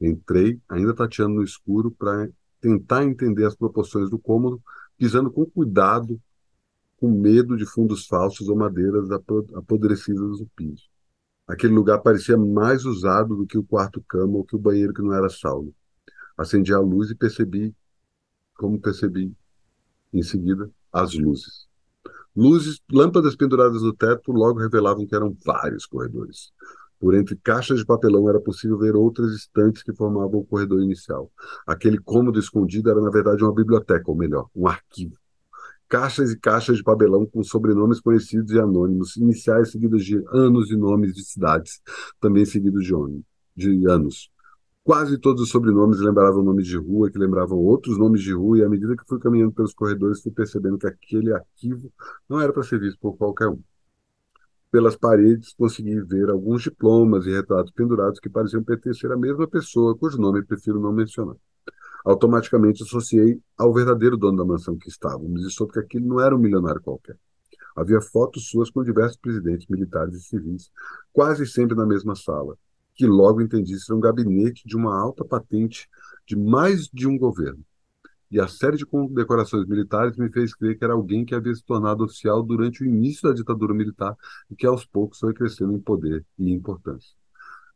Entrei, 0.00 0.58
ainda 0.68 0.94
tateando 0.94 1.34
no 1.34 1.44
escuro, 1.44 1.90
para 1.90 2.28
tentar 2.60 3.04
entender 3.04 3.44
as 3.44 3.54
proporções 3.54 4.08
do 4.08 4.18
cômodo, 4.18 4.60
pisando 4.96 5.30
com 5.30 5.44
cuidado, 5.44 6.20
com 6.98 7.10
medo 7.10 7.56
de 7.56 7.66
fundos 7.66 8.06
falsos 8.06 8.48
ou 8.48 8.56
madeiras 8.56 9.10
apodrecidas 9.10 10.40
no 10.40 10.46
piso. 10.56 10.84
Aquele 11.46 11.74
lugar 11.74 11.98
parecia 11.98 12.38
mais 12.38 12.86
usado 12.86 13.36
do 13.36 13.46
que 13.46 13.58
o 13.58 13.64
quarto-cama 13.64 14.38
ou 14.38 14.44
que 14.44 14.56
o 14.56 14.58
banheiro 14.58 14.94
que 14.94 15.02
não 15.02 15.12
era 15.12 15.28
salvo. 15.28 15.74
Acendi 16.38 16.72
a 16.72 16.80
luz 16.80 17.10
e 17.10 17.14
percebi 17.14 17.74
como 18.54 18.80
percebi 18.80 19.32
em 20.12 20.22
seguida, 20.22 20.70
as 20.92 21.14
luzes. 21.14 21.66
Luzes, 22.36 22.80
lâmpadas 22.90 23.36
penduradas 23.36 23.82
no 23.82 23.92
teto 23.92 24.32
logo 24.32 24.58
revelavam 24.58 25.06
que 25.06 25.14
eram 25.14 25.36
vários 25.44 25.86
corredores. 25.86 26.52
Por 26.98 27.14
entre 27.14 27.36
caixas 27.36 27.80
de 27.80 27.84
papelão 27.84 28.28
era 28.28 28.40
possível 28.40 28.78
ver 28.78 28.96
outras 28.96 29.32
estantes 29.32 29.82
que 29.82 29.92
formavam 29.92 30.40
o 30.40 30.44
corredor 30.44 30.80
inicial. 30.80 31.30
Aquele 31.66 31.98
cômodo 31.98 32.38
escondido 32.38 32.90
era, 32.90 33.00
na 33.00 33.10
verdade, 33.10 33.42
uma 33.42 33.54
biblioteca, 33.54 34.10
ou 34.10 34.16
melhor, 34.16 34.48
um 34.54 34.66
arquivo. 34.66 35.16
Caixas 35.88 36.32
e 36.32 36.38
caixas 36.38 36.78
de 36.78 36.82
papelão 36.82 37.26
com 37.26 37.42
sobrenomes 37.42 38.00
conhecidos 38.00 38.52
e 38.52 38.58
anônimos, 38.58 39.16
iniciais 39.16 39.70
seguidos 39.70 40.04
de 40.04 40.22
anos 40.32 40.70
e 40.70 40.76
nomes 40.76 41.12
de 41.12 41.24
cidades, 41.24 41.80
também 42.18 42.44
seguidos 42.44 42.84
de, 42.84 42.94
de 43.54 43.88
anos. 43.88 44.30
Quase 44.84 45.16
todos 45.16 45.40
os 45.40 45.48
sobrenomes 45.48 45.98
lembravam 45.98 46.42
nomes 46.42 46.66
de 46.66 46.76
rua, 46.76 47.10
que 47.10 47.18
lembravam 47.18 47.56
outros 47.56 47.96
nomes 47.96 48.20
de 48.20 48.34
rua, 48.34 48.58
e 48.58 48.62
à 48.62 48.68
medida 48.68 48.94
que 48.94 49.08
fui 49.08 49.18
caminhando 49.18 49.52
pelos 49.52 49.72
corredores, 49.72 50.20
fui 50.20 50.30
percebendo 50.30 50.76
que 50.76 50.86
aquele 50.86 51.32
arquivo 51.32 51.90
não 52.28 52.38
era 52.38 52.52
para 52.52 52.62
ser 52.62 52.78
visto 52.78 52.98
por 53.00 53.16
qualquer 53.16 53.48
um. 53.48 53.58
Pelas 54.70 54.94
paredes, 54.94 55.54
consegui 55.54 56.02
ver 56.02 56.28
alguns 56.28 56.64
diplomas 56.64 57.24
e 57.24 57.30
retratos 57.30 57.72
pendurados 57.72 58.20
que 58.20 58.28
pareciam 58.28 58.62
pertencer 58.62 59.10
à 59.10 59.16
mesma 59.16 59.48
pessoa, 59.48 59.96
cujo 59.96 60.18
nome 60.18 60.44
prefiro 60.44 60.78
não 60.78 60.92
mencionar. 60.92 61.36
Automaticamente 62.04 62.82
associei 62.82 63.40
ao 63.56 63.72
verdadeiro 63.72 64.18
dono 64.18 64.36
da 64.36 64.44
mansão 64.44 64.76
que 64.76 64.90
estávamos, 64.90 65.46
e 65.46 65.50
soube 65.50 65.72
que 65.72 65.78
aquele 65.78 66.04
não 66.04 66.20
era 66.20 66.36
um 66.36 66.38
milionário 66.38 66.82
qualquer. 66.82 67.16
Havia 67.74 68.02
fotos 68.02 68.50
suas 68.50 68.68
com 68.68 68.84
diversos 68.84 69.16
presidentes 69.16 69.66
militares 69.66 70.14
e 70.14 70.20
civis, 70.20 70.70
quase 71.10 71.46
sempre 71.46 71.74
na 71.74 71.86
mesma 71.86 72.14
sala, 72.14 72.58
que 72.94 73.06
logo 73.06 73.42
entendi 73.42 73.78
ser 73.78 73.92
um 73.92 74.00
gabinete 74.00 74.66
de 74.66 74.76
uma 74.76 74.98
alta 74.98 75.24
patente 75.24 75.88
de 76.26 76.36
mais 76.36 76.88
de 76.88 77.06
um 77.06 77.18
governo. 77.18 77.64
E 78.30 78.40
a 78.40 78.48
série 78.48 78.76
de 78.76 78.86
condecorações 78.86 79.66
militares 79.66 80.16
me 80.16 80.30
fez 80.30 80.54
crer 80.54 80.76
que 80.76 80.84
era 80.84 80.94
alguém 80.94 81.24
que 81.24 81.34
havia 81.34 81.54
se 81.54 81.64
tornado 81.64 82.04
oficial 82.04 82.42
durante 82.42 82.82
o 82.82 82.86
início 82.86 83.28
da 83.28 83.34
ditadura 83.34 83.74
militar 83.74 84.16
e 84.50 84.56
que 84.56 84.66
aos 84.66 84.84
poucos 84.84 85.18
foi 85.18 85.32
crescendo 85.32 85.72
em 85.72 85.80
poder 85.80 86.24
e 86.38 86.52
importância. 86.52 87.10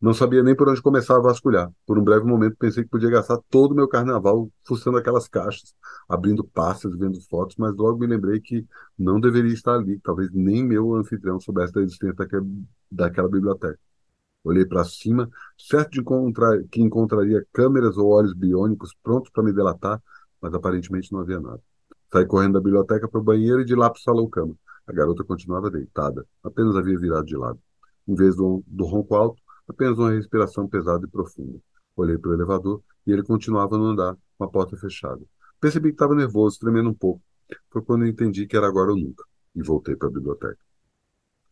Não 0.01 0.15
sabia 0.15 0.45
nem 0.45 0.55
por 0.55 0.69
onde 0.69 0.81
começar 0.81 1.17
a 1.17 1.21
vasculhar. 1.21 1.71
Por 1.85 1.99
um 1.99 2.05
breve 2.05 2.25
momento 2.25 2.57
pensei 2.57 2.85
que 2.85 2.91
podia 2.91 3.11
gastar 3.11 3.39
todo 3.51 3.73
o 3.73 3.75
meu 3.75 3.89
carnaval 3.89 4.49
fuçando 4.65 4.97
aquelas 4.97 5.29
caixas, 5.29 5.75
abrindo 6.09 6.45
pastas, 6.45 6.97
vendo 6.97 7.21
fotos, 7.23 7.57
mas 7.59 7.75
logo 7.75 7.99
me 7.99 8.07
lembrei 8.07 8.41
que 8.41 8.65
não 8.97 9.19
deveria 9.21 9.53
estar 9.53 9.75
ali. 9.75 9.99
Talvez 10.01 10.31
nem 10.33 10.65
meu 10.65 10.95
anfitrião 10.95 11.41
soubesse 11.41 11.73
da 11.73 11.83
existência 11.83 12.15
daquela 12.91 13.29
biblioteca. 13.29 13.88
Olhei 14.45 14.65
para 14.65 14.85
cima, 14.85 15.29
certo 15.59 15.93
de 15.93 16.01
encontrar, 16.01 16.63
que 16.71 16.81
encontraria 16.81 17.45
câmeras 17.53 17.97
ou 17.97 18.09
olhos 18.09 18.33
biônicos 18.33 18.95
prontos 19.03 19.31
para 19.31 19.43
me 19.43 19.53
delatar, 19.53 20.03
mas 20.41 20.55
aparentemente 20.55 21.13
não 21.13 21.21
havia 21.21 21.41
nada. 21.41 21.61
Saí 22.11 22.25
correndo 22.27 22.55
da 22.55 22.61
biblioteca 22.61 23.09
para 23.09 23.21
o 23.21 23.25
banheiro 23.25 23.61
e 23.61 23.65
de 23.65 23.75
lá 23.75 23.91
para 23.91 23.99
o 23.99 24.03
salão-cama. 24.03 24.55
A 24.87 24.93
garota 24.93 25.23
continuava 25.23 25.71
deitada, 25.71 26.27
apenas 26.43 26.77
havia 26.77 26.99
virado 26.99 27.27
de 27.27 27.37
lado. 27.37 27.61
Em 28.07 28.15
vez 28.15 28.37
do, 28.37 28.63
do 28.67 28.85
ronco 28.87 29.15
alto, 29.15 29.43
apenas 29.69 29.99
uma 29.99 30.13
respiração 30.13 30.67
pesada 30.67 31.05
e 31.05 31.11
profunda. 31.11 31.59
Olhei 31.95 32.17
para 32.17 32.31
o 32.31 32.35
elevador 32.35 32.81
e 33.07 33.13
ele 33.13 33.23
continuava 33.23 33.77
no 33.77 33.85
andar, 33.85 34.17
com 34.39 34.45
a 34.45 34.49
porta 34.49 34.77
fechada. 34.77 35.21
Percebi 35.61 35.89
que 35.89 35.95
estava 35.95 36.15
nervoso, 36.15 36.59
tremendo 36.59 36.89
um 36.89 36.95
pouco. 36.95 37.21
Foi 37.71 37.83
quando 37.83 38.07
entendi 38.07 38.47
que 38.47 38.57
era 38.57 38.67
agora 38.67 38.93
ou 38.93 38.97
nunca, 38.97 39.25
e 39.55 39.63
voltei 39.63 39.97
para 39.97 40.09
a 40.09 40.13
biblioteca. 40.13 40.68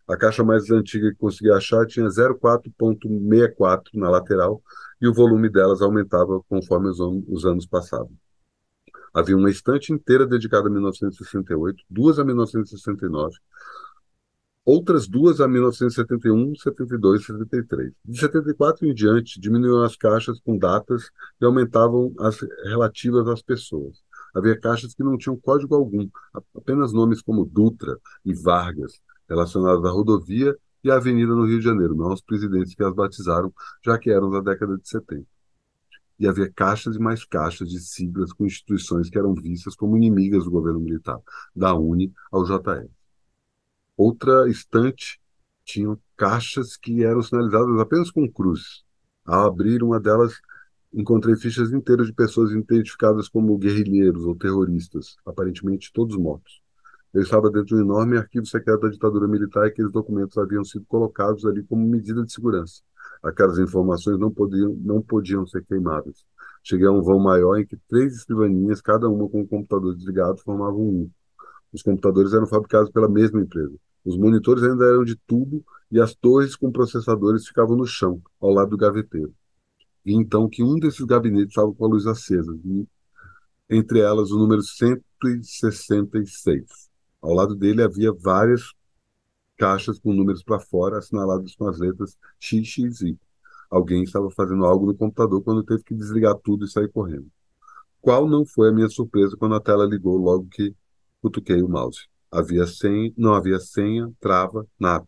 A 0.08 0.16
caixa 0.16 0.44
mais 0.44 0.70
antiga 0.70 1.10
que 1.10 1.16
consegui 1.16 1.50
achar 1.50 1.84
tinha 1.86 2.06
04.64 2.06 3.82
na 3.94 4.08
lateral 4.08 4.62
e 5.00 5.08
o 5.08 5.14
volume 5.14 5.48
delas 5.48 5.82
aumentava 5.82 6.40
conforme 6.48 6.88
os, 6.88 6.98
os 7.28 7.44
anos 7.44 7.66
passavam. 7.66 8.12
Havia 9.12 9.36
uma 9.36 9.50
estante 9.50 9.92
inteira 9.92 10.26
dedicada 10.26 10.68
a 10.68 10.70
1968, 10.70 11.82
duas 11.88 12.18
a 12.18 12.25
1969, 12.25 13.34
outras 14.64 15.08
duas 15.08 15.40
a 15.40 15.48
1971, 15.48 16.54
72 16.56 17.22
e 17.22 17.25
73. 17.25 17.92
De 18.04 18.20
74 18.20 18.86
em 18.86 18.92
diante, 18.92 19.40
diminuíam 19.40 19.82
as 19.82 19.96
caixas 19.96 20.38
com 20.40 20.58
datas 20.58 21.10
e 21.40 21.44
aumentavam 21.44 22.14
as 22.18 22.38
relativas 22.64 23.26
às 23.26 23.40
pessoas. 23.40 24.02
Havia 24.34 24.60
caixas 24.60 24.94
que 24.94 25.02
não 25.02 25.16
tinham 25.16 25.36
código 25.36 25.75
algum, 25.75 26.08
apenas 26.54 26.92
nomes 26.92 27.22
como 27.22 27.46
Dutra 27.46 27.98
e 28.25 28.34
Vargas, 28.34 29.00
relacionadas 29.28 29.85
à 29.85 29.90
rodovia 29.90 30.56
e 30.83 30.90
à 30.90 30.97
avenida 30.97 31.35
no 31.35 31.47
Rio 31.47 31.59
de 31.59 31.64
Janeiro, 31.64 31.95
não 31.95 32.06
aos 32.06 32.21
presidentes 32.21 32.75
que 32.75 32.83
as 32.83 32.95
batizaram, 32.95 33.52
já 33.85 33.99
que 33.99 34.11
eram 34.11 34.30
da 34.30 34.40
década 34.40 34.76
de 34.76 34.88
70. 34.88 35.26
E 36.18 36.26
havia 36.26 36.50
caixas 36.50 36.97
e 36.97 36.99
mais 36.99 37.25
caixas 37.25 37.68
de 37.68 37.78
siglas 37.80 38.33
com 38.33 38.47
instituições 38.47 39.11
que 39.11 39.18
eram 39.18 39.35
vistas 39.35 39.75
como 39.75 39.97
inimigas 39.97 40.45
do 40.45 40.50
governo 40.50 40.80
militar, 40.80 41.21
da 41.54 41.75
UNE 41.75 42.12
ao 42.30 42.45
JR. 42.45 42.88
Outra 43.97 44.49
estante 44.49 45.21
tinha 45.64 45.99
caixas 46.16 46.76
que 46.76 47.02
eram 47.02 47.23
sinalizadas 47.23 47.78
apenas 47.80 48.11
com 48.11 48.30
cruzes. 48.30 48.85
Ao 49.25 49.47
abrir 49.47 49.83
uma 49.83 49.99
delas, 49.99 50.40
encontrei 50.92 51.37
fichas 51.37 51.73
inteiras 51.73 52.06
de 52.06 52.12
pessoas 52.12 52.52
identificadas 52.52 53.28
como 53.28 53.59
guerrilheiros 53.59 54.25
ou 54.25 54.37
terroristas, 54.37 55.16
aparentemente 55.26 55.92
todos 55.92 56.16
mortos. 56.16 56.62
Eu 57.16 57.23
estava 57.23 57.50
dentro 57.50 57.68
de 57.68 57.76
um 57.76 57.80
enorme 57.80 58.18
arquivo 58.18 58.44
secreto 58.44 58.82
da 58.82 58.90
ditadura 58.90 59.26
militar 59.26 59.64
e 59.64 59.68
aqueles 59.68 59.90
documentos 59.90 60.37
haviam 60.37 60.62
sido 60.62 60.85
colocados 60.85 61.46
ali 61.46 61.62
como 61.62 61.88
medida 61.88 62.23
de 62.23 62.30
segurança. 62.30 62.82
Aquelas 63.23 63.58
informações 63.58 64.18
não 64.18 64.30
podiam, 64.30 64.75
não 64.85 65.00
podiam 65.00 65.46
ser 65.46 65.64
queimadas. 65.64 66.26
Cheguei 66.62 66.87
a 66.87 66.92
um 66.92 67.00
vão 67.00 67.18
maior 67.18 67.56
em 67.56 67.64
que 67.64 67.75
três 67.88 68.16
escrivaninhas, 68.16 68.82
cada 68.82 69.08
uma 69.08 69.26
com 69.30 69.40
um 69.40 69.46
computador 69.46 69.96
desligado, 69.96 70.42
formavam 70.42 70.82
um. 70.82 71.11
Os 71.73 71.80
computadores 71.80 72.35
eram 72.35 72.46
fabricados 72.46 72.90
pela 72.90 73.08
mesma 73.08 73.40
empresa. 73.40 73.75
Os 74.04 74.18
monitores 74.18 74.62
ainda 74.62 74.85
eram 74.85 75.02
de 75.02 75.16
tubo 75.26 75.64
e 75.90 75.99
as 75.99 76.14
torres 76.14 76.54
com 76.54 76.70
processadores 76.70 77.46
ficavam 77.46 77.78
no 77.78 77.87
chão, 77.87 78.20
ao 78.38 78.50
lado 78.50 78.73
do 78.73 78.76
gaveteiro. 78.76 79.32
E 80.04 80.12
então 80.12 80.50
que 80.50 80.62
um 80.62 80.78
desses 80.78 81.06
gabinetes 81.06 81.49
estava 81.49 81.73
com 81.73 81.87
a 81.87 81.88
luz 81.88 82.06
acesa, 82.06 82.54
e 82.62 82.87
entre 83.70 84.00
elas 84.00 84.30
o 84.30 84.38
número 84.38 84.61
166. 84.61 86.94
Ao 87.20 87.32
lado 87.32 87.54
dele 87.54 87.82
havia 87.82 88.12
várias 88.12 88.73
caixas 89.56 89.99
com 89.99 90.12
números 90.12 90.42
para 90.42 90.61
fora, 90.61 90.99
assinalados 90.99 91.54
com 91.56 91.66
as 91.68 91.78
letras 91.78 92.16
XXI. 92.40 93.18
Alguém 93.70 94.02
estava 94.02 94.30
fazendo 94.30 94.64
algo 94.64 94.87
no 94.87 94.94
computador 94.94 95.42
quando 95.42 95.64
teve 95.64 95.82
que 95.82 95.94
desligar 95.94 96.35
tudo 96.37 96.64
e 96.64 96.68
sair 96.68 96.88
correndo. 96.88 97.26
Qual 98.00 98.28
não 98.28 98.46
foi 98.46 98.68
a 98.68 98.73
minha 98.73 98.88
surpresa 98.88 99.37
quando 99.37 99.54
a 99.54 99.61
tela 99.61 99.85
ligou 99.85 100.16
logo 100.16 100.46
que 100.50 100.75
cutuquei 101.20 101.61
o 101.62 101.68
mouse? 101.68 102.06
Havia 102.30 102.66
senha, 102.66 103.12
não 103.16 103.35
havia 103.35 103.58
senha, 103.58 104.12
trava, 104.20 104.66
nada. 104.78 105.06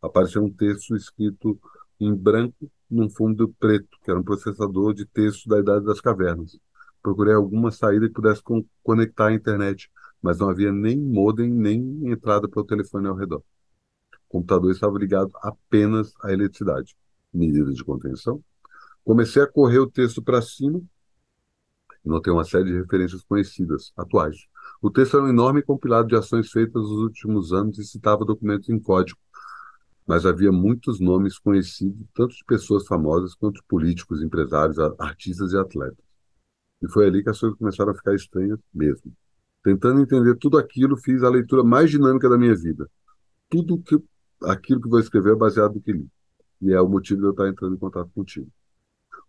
Apareceu 0.00 0.42
um 0.42 0.50
texto 0.50 0.96
escrito 0.96 1.58
em 2.00 2.14
branco 2.14 2.70
num 2.90 3.10
fundo 3.10 3.54
preto, 3.58 3.98
que 4.02 4.10
era 4.10 4.18
um 4.18 4.24
processador 4.24 4.94
de 4.94 5.04
texto 5.04 5.48
da 5.48 5.58
Idade 5.58 5.84
das 5.84 6.00
Cavernas. 6.00 6.58
Procurei 7.02 7.34
alguma 7.34 7.70
saída 7.70 8.06
que 8.06 8.14
pudesse 8.14 8.42
conectar 8.82 9.26
à 9.26 9.34
internet, 9.34 9.90
mas 10.22 10.38
não 10.38 10.48
havia 10.48 10.72
nem 10.72 10.98
modem 10.98 11.50
nem 11.50 12.10
entrada 12.10 12.48
para 12.48 12.60
o 12.60 12.64
telefone 12.64 13.08
ao 13.08 13.14
redor. 13.14 13.42
O 14.28 14.32
computador 14.32 14.70
estava 14.70 14.98
ligado 14.98 15.30
apenas 15.42 16.12
à 16.22 16.32
eletricidade. 16.32 16.96
Medida 17.32 17.72
de 17.72 17.84
contenção. 17.84 18.42
Comecei 19.04 19.42
a 19.42 19.46
correr 19.46 19.78
o 19.78 19.90
texto 19.90 20.22
para 20.22 20.42
cima 20.42 20.82
e 22.04 22.08
notei 22.08 22.32
uma 22.32 22.44
série 22.44 22.64
de 22.64 22.78
referências 22.78 23.22
conhecidas, 23.22 23.92
atuais. 23.96 24.36
O 24.80 24.90
texto 24.90 25.16
era 25.16 25.26
um 25.26 25.28
enorme 25.28 25.62
compilado 25.62 26.08
de 26.08 26.16
ações 26.16 26.50
feitas 26.50 26.82
nos 26.82 27.02
últimos 27.02 27.52
anos 27.52 27.78
e 27.78 27.84
citava 27.84 28.24
documentos 28.24 28.68
em 28.68 28.78
código, 28.78 29.18
mas 30.06 30.24
havia 30.24 30.52
muitos 30.52 31.00
nomes 31.00 31.38
conhecidos, 31.38 32.06
tanto 32.14 32.34
de 32.34 32.44
pessoas 32.44 32.86
famosas 32.86 33.34
quanto 33.34 33.56
de 33.56 33.66
políticos, 33.66 34.22
empresários, 34.22 34.78
artistas 34.98 35.52
e 35.52 35.56
atletas. 35.58 36.04
E 36.82 36.88
foi 36.88 37.06
ali 37.06 37.22
que 37.22 37.30
as 37.30 37.38
coisas 37.38 37.58
começaram 37.58 37.92
a 37.92 37.94
ficar 37.94 38.14
estranhas 38.14 38.58
mesmo. 38.72 39.12
Tentando 39.68 40.00
entender 40.00 40.34
tudo 40.36 40.56
aquilo, 40.56 40.96
fiz 40.96 41.22
a 41.22 41.28
leitura 41.28 41.62
mais 41.62 41.90
dinâmica 41.90 42.26
da 42.26 42.38
minha 42.38 42.54
vida. 42.54 42.88
Tudo 43.50 43.76
que 43.76 44.02
aquilo 44.42 44.80
que 44.80 44.88
vou 44.88 44.98
escrever 44.98 45.32
é 45.32 45.36
baseado 45.36 45.74
no 45.74 45.80
que 45.82 45.92
li. 45.92 46.08
E 46.62 46.72
é 46.72 46.80
o 46.80 46.88
motivo 46.88 47.20
de 47.20 47.26
eu 47.26 47.32
estar 47.32 47.46
entrando 47.46 47.74
em 47.74 47.78
contato 47.78 48.10
contigo. 48.14 48.48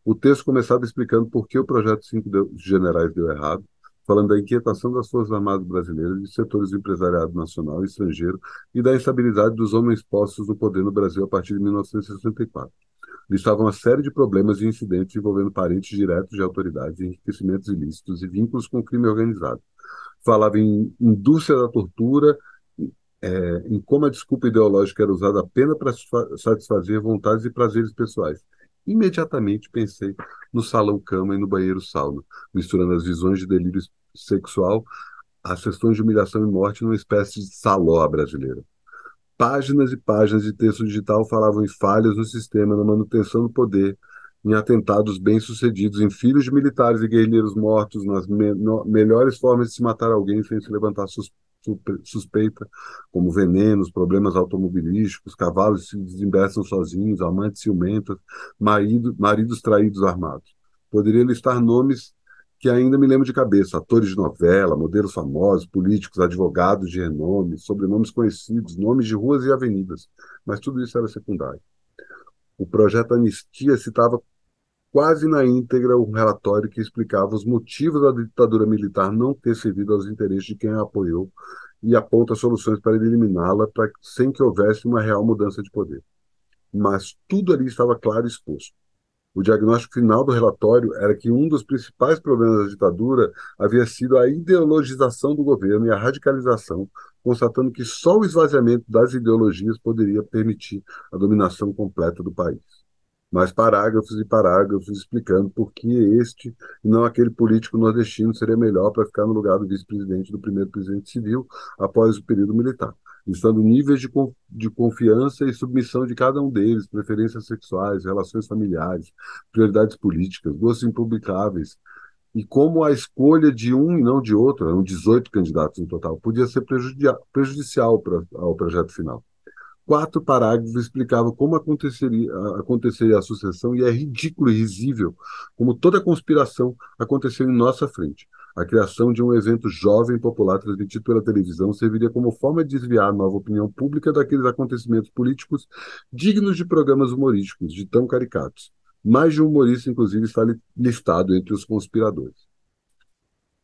O 0.06 0.15
texto 0.15 0.45
começava 0.45 0.86
explicando 0.86 1.30
por 1.30 1.45
que 1.45 1.60
o 1.60 1.65
projeto 1.65 2.06
5 2.06 2.52
generais 2.56 3.13
deu 3.13 3.30
errado, 3.30 3.65
falando 4.08 4.30
da 4.30 4.39
inquietação 4.39 4.93
das 4.93 5.10
Forças 5.10 5.34
Armadas 5.34 5.67
brasileiras, 5.67 6.21
de 6.21 6.32
setores 6.32 6.69
do 6.69 6.78
empresariado 6.78 7.34
nacional 7.34 7.84
e 7.84 7.88
estrangeiro 7.88 8.39
e 8.73 8.82
da 8.82 8.95
instabilidade 8.95 9.58
dos 9.58 9.73
homens 9.73 10.02
postos 10.02 10.47
no 10.47 10.56
poder 10.56 10.86
no 10.86 10.91
Brasil 10.91 11.25
a 11.25 11.28
partir 11.28 11.56
de 11.56 11.60
1964. 11.60 12.71
Listavam 13.30 13.65
uma 13.65 13.73
série 13.73 14.02
de 14.02 14.10
problemas 14.10 14.62
e 14.62 14.67
incidentes 14.67 15.17
envolvendo 15.17 15.52
parentes 15.52 15.97
diretos 15.97 16.30
de 16.30 16.41
autoridades, 16.41 17.02
enriquecimentos 17.02 17.67
ilícitos 17.67 18.23
e 18.23 18.28
vínculos 18.30 18.69
com 18.69 18.80
o 18.80 18.84
crime 18.84 19.06
organizado 19.06 19.62
falava 20.24 20.60
em 20.60 20.94
indústria 21.00 21.58
da 21.58 21.68
tortura, 21.68 22.38
é, 23.22 23.64
em 23.68 23.82
como 23.82 24.06
a 24.06 24.10
desculpa 24.10 24.48
ideológica 24.48 25.04
era 25.04 25.12
usada 25.12 25.42
apenas 25.42 25.78
para 25.78 26.38
satisfazer 26.38 27.02
vontades 27.02 27.46
e 27.46 27.50
prazeres 27.50 27.92
pessoais. 27.92 28.44
Imediatamente 28.88 29.70
pensei 29.70 30.16
no 30.54 30.64
salão-cama 30.64 31.36
e 31.36 31.38
no 31.38 31.48
banheiro-sauna, 31.48 32.22
misturando 32.54 32.94
as 32.94 33.04
visões 33.04 33.40
de 33.40 33.48
delírio 33.48 33.82
sexual 34.16 34.84
às 35.44 35.64
questões 35.64 35.96
de 35.96 36.02
humilhação 36.02 36.42
e 36.42 36.52
morte 36.52 36.84
numa 36.84 36.96
espécie 36.96 37.40
de 37.40 37.56
saló 37.56 38.08
brasileira. 38.08 38.64
Páginas 39.38 39.92
e 39.92 39.98
páginas 39.98 40.44
de 40.44 40.54
texto 40.54 40.86
digital 40.86 41.28
falavam 41.28 41.64
em 41.64 41.68
falhas 41.68 42.18
no 42.18 42.26
sistema, 42.26 42.76
na 42.76 42.84
manutenção 42.84 43.44
do 43.44 43.50
poder, 43.50 43.98
em 44.45 44.54
atentados 44.54 45.17
bem-sucedidos, 45.17 45.99
em 45.99 46.10
filhos 46.10 46.45
de 46.45 46.54
militares 46.54 47.02
e 47.02 47.08
guerrilheiros 47.08 47.56
mortos, 47.56 48.06
nas 48.06 48.28
me 48.28 48.54
melhores 48.86 49.38
formas 49.38 49.69
de 49.69 49.75
se 49.75 49.84
matar 49.84 50.12
alguém 50.12 50.41
sem 50.43 50.60
se 50.62 50.71
levantar 50.71 51.08
sus 51.08 51.32
suspeita, 52.04 52.67
como 53.12 53.32
venenos, 53.32 53.91
problemas 53.91 54.36
automobilísticos, 54.36 55.36
cavalos 55.36 55.89
se 55.89 55.97
desembestam 55.97 56.63
sozinhos, 56.63 57.21
amantes 57.21 57.62
ciumentas, 57.62 58.17
marido, 58.60 59.15
maridos 59.17 59.62
traídos 59.62 60.04
armados. 60.04 60.56
Poderia 60.89 61.23
listar 61.23 61.62
nomes 61.62 62.13
que 62.60 62.69
ainda 62.69 62.97
me 62.97 63.08
lembro 63.08 63.25
de 63.25 63.34
cabeça, 63.34 63.78
atores 63.78 64.10
de 64.10 64.15
novela, 64.15 64.75
modelos 64.75 65.13
famosos, 65.13 65.65
políticos, 65.65 66.19
advogados 66.19 66.89
de 66.89 66.99
renome, 66.99 67.58
sobrenomes 67.58 68.12
conhecidos, 68.12 68.75
nomes 68.75 69.08
de 69.08 69.15
ruas 69.15 69.45
e 69.45 69.52
avenidas, 69.52 70.10
mas 70.45 70.60
tudo 70.60 70.84
isso 70.84 70.97
era 70.97 71.08
secundário. 71.08 71.62
O 72.60 72.67
projeto 72.67 73.13
Anistia 73.13 73.78
citava 73.78 74.22
quase 74.91 75.26
na 75.30 75.45
íntegra 75.45 75.98
o 75.98 76.12
relatório 76.12 76.69
que 76.69 76.82
explicava 76.82 77.34
os 77.34 77.45
motivos 77.45 78.02
da 78.02 78.12
ditadura 78.12 78.65
militar 78.65 79.13
não 79.13 79.34
ter 79.34 79.56
servido 79.56 79.93
aos 79.93 80.06
interesses 80.08 80.43
de 80.43 80.56
quem 80.56 80.69
a 80.69 80.82
apoiou 80.82 81.32
e 81.82 81.95
aponta 81.95 82.36
soluções 82.36 82.82
para 82.82 82.98
eliminá-la 82.98 83.65
sem 84.02 84.30
que 84.30 84.43
houvesse 84.43 84.86
uma 84.86 85.02
real 85.02 85.26
mudança 85.26 85.63
de 85.63 85.72
poder. 85.72 86.04
Mas 86.74 87.15
tudo 87.30 87.54
ali 87.54 87.65
estava 87.65 87.98
claro 87.98 88.26
e 88.26 88.28
exposto. 88.28 88.76
O 89.34 89.41
diagnóstico 89.41 89.93
final 89.93 90.26
do 90.26 90.34
relatório 90.34 90.93
era 90.95 91.15
que 91.15 91.32
um 91.32 91.48
dos 91.48 91.63
principais 91.63 92.19
problemas 92.19 92.65
da 92.65 92.72
ditadura 92.72 93.32
havia 93.58 93.86
sido 93.86 94.17
a 94.17 94.28
ideologização 94.28 95.34
do 95.34 95.45
governo 95.45 95.86
e 95.86 95.91
a 95.91 95.98
radicalização, 95.98 96.89
constatando 97.24 97.72
que 97.72 97.84
só 97.84 98.18
o 98.18 98.26
esvaziamento 98.26 98.86
das 98.88 99.14
ideologias 99.14 99.78
poderia 99.78 100.24
permitir 100.24 100.84
a 101.12 101.18
dominação 101.18 101.74
completa 101.74 102.24
do 102.24 102.32
país. 102.32 102.60
Mais 103.32 103.52
parágrafos 103.52 104.20
e 104.20 104.26
parágrafos 104.26 104.90
explicando 104.90 105.50
por 105.52 105.72
que 105.72 105.88
este 106.20 106.50
e 106.84 106.88
não 106.88 107.04
aquele 107.04 107.30
político 107.30 107.78
nordestino 107.78 108.34
seria 108.34 108.58
melhor 108.58 108.92
para 108.92 109.06
ficar 109.06 109.28
no 109.28 109.34
lugar 109.34 109.60
do 109.60 109.68
vice-presidente 109.68 110.32
do 110.32 110.40
primeiro 110.40 110.70
presidente 110.70 111.12
civil 111.12 111.48
após 111.78 112.18
o 112.18 112.24
período 112.24 112.56
militar 112.56 112.94
listando 113.30 113.62
níveis 113.62 114.02
de, 114.02 114.10
de 114.50 114.70
confiança 114.72 115.46
e 115.46 115.54
submissão 115.54 116.06
de 116.06 116.16
cada 116.16 116.42
um 116.42 116.50
deles, 116.50 116.88
preferências 116.88 117.46
sexuais, 117.46 118.06
relações 118.06 118.48
familiares, 118.48 119.12
prioridades 119.52 119.96
políticas, 119.96 120.56
gostos 120.56 120.90
impublicáveis, 120.90 121.78
e 122.34 122.44
como 122.46 122.84
a 122.84 122.92
escolha 122.92 123.52
de 123.52 123.74
um 123.74 123.98
e 123.98 124.02
não 124.02 124.22
de 124.22 124.36
outro, 124.36 124.68
eram 124.68 124.84
18 124.84 125.32
candidatos 125.32 125.80
no 125.80 125.88
total, 125.88 126.18
podia 126.18 126.46
ser 126.48 126.63
prejudicial 127.32 128.00
para, 128.00 128.24
ao 128.36 128.56
projeto 128.56 128.94
final. 128.94 129.24
Quatro 129.86 130.22
parágrafos 130.22 130.76
explicavam 130.76 131.34
como 131.34 131.56
aconteceria, 131.56 132.32
aconteceria 132.60 133.18
a 133.18 133.24
sucessão, 133.24 133.76
e 133.76 133.84
é 133.84 133.89
ridículo 133.89 134.52
e 134.52 134.54
risível 134.54 135.15
como 135.56 135.74
toda 135.74 136.00
conspiração 136.00 136.76
aconteceu 137.00 137.50
em 137.50 137.56
nossa 137.56 137.88
frente. 137.88 138.28
A 138.56 138.65
criação 138.65 139.12
de 139.12 139.24
um 139.24 139.34
evento 139.34 139.68
jovem 139.70 140.20
popular 140.20 140.60
transmitido 140.60 141.04
pela 141.04 141.24
televisão 141.24 141.74
serviria 141.74 142.10
como 142.10 142.32
forma 142.32 142.63
de 142.63 142.78
desviar 142.78 143.10
a 143.10 143.13
nova 143.13 143.38
opinião 143.38 143.72
pública 143.72 144.12
daqueles 144.12 144.46
acontecimentos 144.46 145.10
políticos 145.10 145.68
dignos 146.12 146.58
de 146.58 146.65
programas 146.65 147.12
humorísticos, 147.12 147.74
de 147.74 147.86
tão 147.86 148.06
caricatos. 148.06 148.72
Mais 149.04 149.34
de 149.34 149.42
um 149.42 149.48
humorista, 149.48 149.90
inclusive, 149.90 150.26
está 150.26 150.46
listado 150.76 151.36
entre 151.36 151.54
os 151.54 151.64
conspiradores. 151.64 152.48